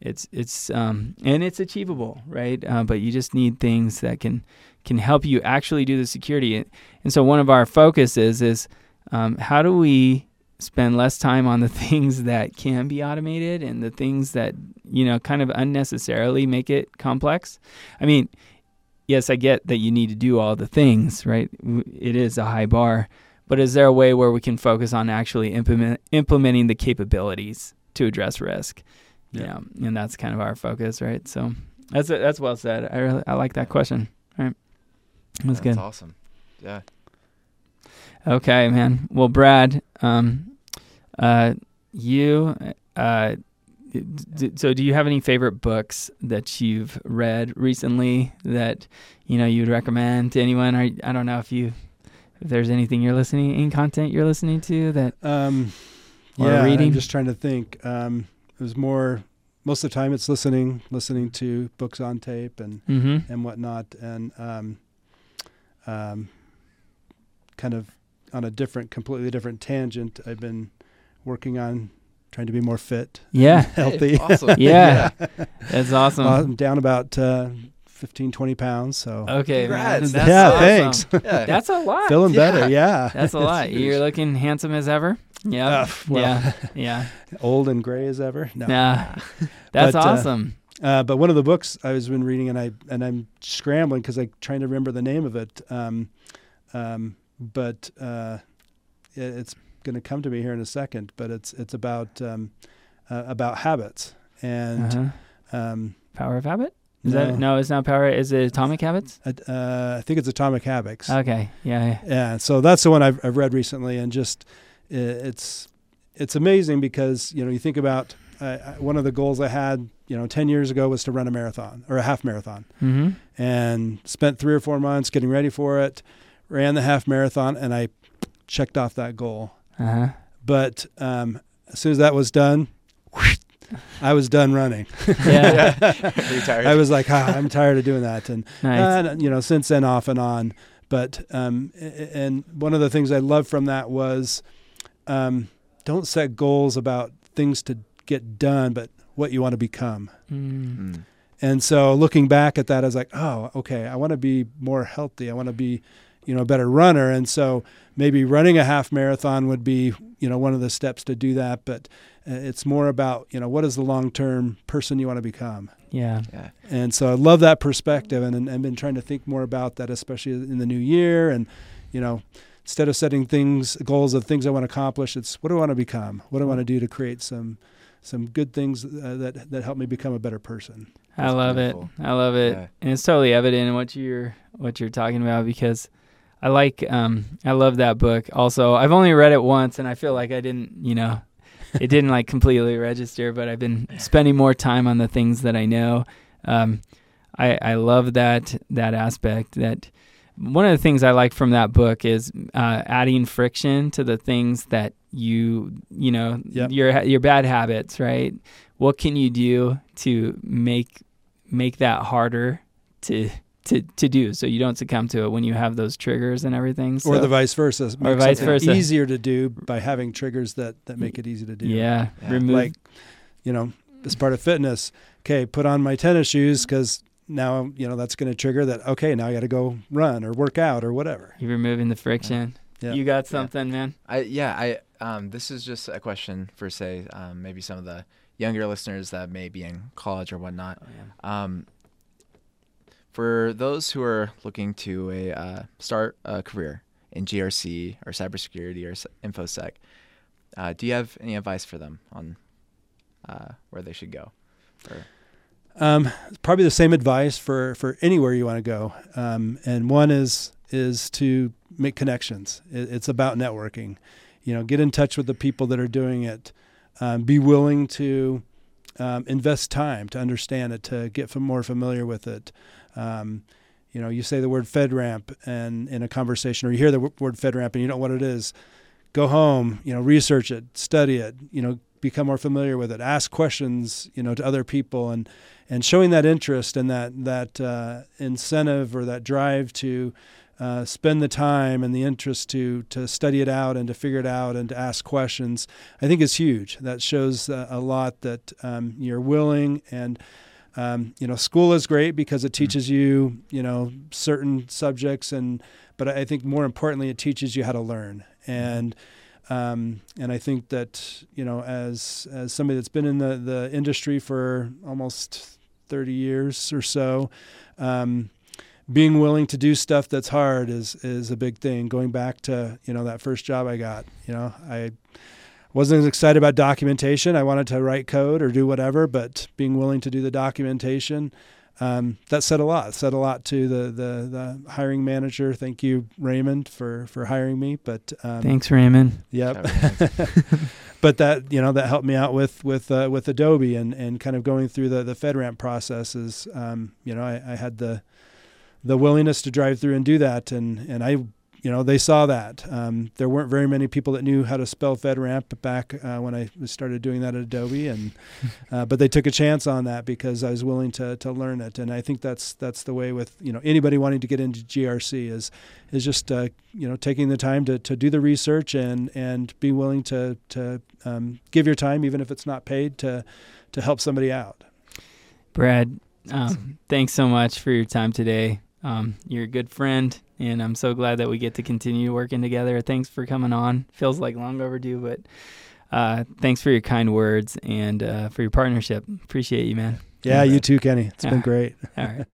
[0.00, 2.62] It's it's um and it's achievable right?
[2.66, 4.44] Uh, but you just need things that can
[4.84, 6.64] can help you actually do the security.
[7.04, 8.68] And so one of our focuses is
[9.12, 10.26] um, how do we
[10.62, 14.54] spend less time on the things that can be automated and the things that
[14.90, 17.58] you know kind of unnecessarily make it complex
[18.00, 18.28] i mean
[19.08, 21.50] yes, I get that you need to do all the things, right?
[22.00, 23.08] It is a high bar,
[23.46, 27.74] but is there a way where we can focus on actually implement, implementing the capabilities
[27.94, 28.82] to address risk?
[29.32, 29.46] You Yeah.
[29.48, 31.26] know, and that's kind of our focus, right?
[31.28, 31.52] So
[31.90, 32.88] that's that's well said.
[32.90, 34.08] I really I like that question.
[34.38, 34.54] All right,
[35.44, 35.76] that's good.
[35.76, 36.14] awesome.
[36.62, 36.82] Yeah.
[38.26, 39.08] Okay, man.
[39.10, 40.51] Well, Brad, um,
[41.18, 41.54] uh,
[41.92, 42.56] you,
[42.96, 43.36] uh,
[43.92, 48.86] d- so do you have any favorite books that you've read recently that
[49.26, 50.74] you know you'd recommend to anyone?
[50.74, 51.72] Or I don't know if you,
[52.40, 55.14] if there's anything you're listening in content you're listening to that.
[55.22, 55.72] Um,
[56.38, 56.88] Or yeah, reading?
[56.88, 57.78] I'm just trying to think.
[57.84, 58.26] Um,
[58.58, 59.22] it was more
[59.64, 63.30] most of the time it's listening, listening to books on tape and Mm-hmm.
[63.32, 64.78] and whatnot, and um,
[65.86, 66.28] um,
[67.56, 67.90] kind of
[68.32, 70.18] on a different, completely different tangent.
[70.26, 70.70] I've been
[71.24, 71.90] working on
[72.30, 73.60] trying to be more fit, Yeah.
[73.74, 74.16] healthy.
[74.16, 74.54] Hey, awesome.
[74.58, 75.10] Yeah.
[75.70, 76.24] That's awesome.
[76.24, 77.50] Well, I'm down about uh,
[77.86, 80.02] 15, 20 pounds, so okay, man.
[80.04, 80.58] That's yeah, awesome.
[80.60, 81.06] thanks.
[81.24, 81.44] Yeah.
[81.46, 82.08] That's a lot.
[82.08, 82.50] Feeling Yeah.
[82.52, 83.10] better, yeah.
[83.12, 83.70] That's a lot.
[83.70, 85.18] You're looking handsome as ever.
[85.44, 85.68] Yeah.
[85.82, 86.52] Uh, well, yeah.
[86.74, 87.06] Yeah.
[87.42, 88.50] old and gray as ever.
[88.54, 88.66] No.
[88.66, 89.14] Nah.
[89.72, 90.54] That's But, uh, awesome.
[90.82, 94.02] Uh, but one of the books I was been reading, and I and I'm scrambling
[94.02, 95.60] because I'm trying to remember the name of it.
[95.70, 96.08] Um,
[96.74, 98.38] um, but uh,
[99.14, 99.54] it, it's
[99.84, 101.12] going to come to me here in a second.
[101.16, 102.50] But it's it's about um,
[103.10, 104.92] uh, about habits and
[105.52, 105.56] Uh-huh.
[105.58, 106.74] um, Power of habit?
[107.04, 107.56] Is no, that no?
[107.56, 108.08] It's not power.
[108.08, 109.18] Is it Atomic Habits?
[109.26, 111.10] uh, I think it's Atomic Habits.
[111.10, 111.50] Okay.
[111.64, 111.84] Yeah.
[111.86, 111.98] yeah.
[112.06, 114.44] Yeah, so that's the one I've, I've read recently, and just
[114.90, 115.66] it's
[116.14, 119.88] it's amazing because you know you think about uh, one of the goals I had
[120.06, 123.10] you know ten years ago was to run a marathon or a half marathon, Mm-hmm.
[123.42, 126.02] and spent three or four months getting ready for it,
[126.48, 127.88] ran the half marathon, and I
[128.46, 129.52] checked off that goal.
[129.78, 130.08] Uh huh.
[130.44, 132.68] But um, as soon as that was done,
[134.02, 134.86] I was done running.
[135.24, 135.74] Yeah.
[136.32, 136.66] Retired.
[136.66, 139.06] I was like, ah, I'm tired of doing that, and Nice.
[139.06, 140.52] uh, you know, since then off and on.
[140.88, 144.42] But um, a- a- and one of the things I loved from that was,
[145.06, 145.48] um,
[145.84, 150.10] don't set goals about things to get done, but what you want to become.
[150.30, 150.76] Mm.
[150.76, 151.04] Mm.
[151.40, 154.46] And so looking back at that, I was like, oh, okay, I want to be
[154.60, 155.30] more healthy.
[155.30, 155.80] I want to be,
[156.26, 157.10] you know, a better runner.
[157.10, 157.64] And so
[157.96, 161.34] maybe running a half marathon would be, you know, one of the steps to do
[161.34, 161.64] that.
[161.64, 161.88] But
[162.26, 165.22] uh, it's more about, you know, what is the long term person you want to
[165.22, 165.70] become.
[165.90, 166.22] Yeah.
[166.32, 166.50] Yeah.
[166.70, 169.76] And so I love that perspective, and, and I've been trying to think more about
[169.76, 171.28] that, especially in the new year.
[171.30, 171.46] And
[171.90, 172.22] you know,
[172.64, 175.60] instead of setting things goals of things I want to accomplish, it's what do I
[175.60, 176.22] want to become?
[176.30, 177.58] What do I want to do to create some
[178.00, 180.86] some good things uh, that that help me become a better person?
[181.18, 181.90] I love beautiful.
[181.98, 182.02] it.
[182.02, 182.66] I love it, Yeah.
[182.80, 185.90] and it's totally evident in what you're what you're talking about because
[186.42, 188.28] I like um I love that book.
[188.32, 191.20] Also, I've only read it once, and I feel like I didn't you know
[191.80, 195.56] it didn't like completely register, but I've been spending more time on the things that
[195.56, 196.04] I know.
[196.44, 196.80] Um,
[197.38, 199.90] I I love that that aspect that.
[200.38, 204.16] One of the things I like from that book is uh, adding friction to the
[204.16, 206.70] things that you you know Yep.
[206.72, 208.34] your your bad habits, right?
[208.78, 211.02] What can you do to make
[211.50, 212.62] make that harder
[213.02, 213.28] to
[213.66, 216.54] to to do so you don't succumb to it when you have those triggers and
[216.54, 216.98] everything.
[216.98, 217.94] So, or the vice versa.
[218.00, 218.72] Make vice versa.
[218.72, 221.66] Easier to do by having triggers that that make it easy to do.
[221.66, 222.30] yeah, Yeah.
[222.32, 222.72] remove Like,
[223.44, 223.72] you know,
[224.04, 224.90] as part of fitness.
[225.20, 228.86] Okay, put on my tennis shoes because now you know that's going to trigger that.
[228.88, 231.34] Okay, now I got to go run or work out or whatever.
[231.38, 232.56] you're removing the friction.
[232.80, 232.94] Yeah.
[232.94, 233.94] You got something, man.
[234.08, 237.84] I yeah I um this is just a question for say um maybe some of
[237.84, 238.04] the
[238.38, 240.82] younger listeners that may be in college or whatnot.
[241.22, 241.66] Um,
[243.12, 246.82] for those who are looking to a uh, start a career
[247.12, 248.94] in GRC or cybersecurity or
[249.26, 249.72] infosec,
[250.56, 252.36] uh, do you have any advice for them on
[253.28, 254.32] uh, where they should go?
[254.90, 255.06] Or,
[255.76, 256.10] Um,
[256.42, 258.92] probably the same advice for, for anywhere you want to go.
[259.14, 262.62] Um, and one is is to make connections.
[262.72, 263.96] It, it's about networking.
[264.42, 266.52] You know, get in touch with the people that are doing it.
[267.00, 268.42] Um, be willing to
[268.98, 272.52] um, invest time to understand it, to get more familiar with it.
[272.96, 273.44] Um,
[273.92, 277.00] you know, you say the word FedRAMP and in a conversation, or you hear the
[277.00, 278.52] word FedRAMP and you don't know what it is.
[279.12, 283.00] Go home, you know, research it, study it, you know, become more familiar with it.
[283.00, 285.28] Ask questions, you know, to other people, and
[285.70, 290.14] and showing that interest and that that uh, incentive or that drive to
[290.58, 294.18] uh, spend the time and the interest to to study it out and to figure
[294.18, 295.66] it out and to ask questions,
[296.00, 296.78] I think is huge.
[296.78, 300.18] That shows uh, a lot that um, you're willing and.
[300.76, 305.62] Um, you know, school is great because it teaches you, you know, certain subjects, and
[305.96, 308.24] but I think more importantly, it teaches you how to learn.
[308.46, 308.96] And
[309.50, 313.70] um, and I think that you know, as as somebody that's been in the the
[313.72, 315.58] industry for almost
[315.88, 317.28] 30 years or so,
[317.78, 318.30] um,
[318.90, 321.88] being willing to do stuff that's hard is is a big thing.
[321.88, 324.92] Going back to you know that first job I got, you know, I
[325.72, 327.36] wasn't as excited about documentation.
[327.36, 331.32] I wanted to write code or do whatever, but being willing to do the documentation.
[331.80, 332.88] Um, that said a lot.
[332.88, 335.54] It said a lot to the, the, the hiring manager.
[335.54, 337.76] Thank you, Raymond, for, for hiring me.
[337.76, 339.24] But um, Thanks, Raymond.
[339.30, 339.66] Yep.
[341.02, 344.20] But that you know that helped me out with with uh, with Adobe and, and
[344.20, 346.46] kind of going through the the FedRAMP processes.
[346.54, 348.02] Um, you know, I, I had the
[348.84, 351.16] the willingness to drive through and do that, and and I
[351.62, 352.64] you know they saw that.
[352.70, 356.34] Um, there weren't very many people that knew how to spell FedRAMP back uh, when
[356.34, 358.10] I started doing that at Adobe, and
[358.72, 361.60] uh, but they took a chance on that because I was willing to to learn
[361.60, 364.40] it, and I think that's that's the way with you know anybody wanting to get
[364.40, 365.52] into GRC is
[365.92, 369.58] is just uh, you know taking the time to, to do the research and and
[369.60, 373.24] be willing to to um, give your time even if it's not paid to
[373.70, 374.64] to help somebody out.
[375.52, 376.00] Brad,
[376.30, 378.60] um, thanks so much for your time today.
[378.82, 382.42] Um, you're a good friend, and I'm so glad that we get to continue working
[382.42, 382.80] together.
[382.80, 383.86] Thanks for coming on.
[383.92, 385.20] Feels like long overdue, but
[385.90, 389.04] uh, thanks for your kind words and uh, for your partnership.
[389.24, 389.98] Appreciate you, man.
[390.22, 391.06] Yeah, you too, Kenny.
[391.06, 391.30] It's Yeah.
[391.30, 391.76] been great.
[391.96, 392.26] All right.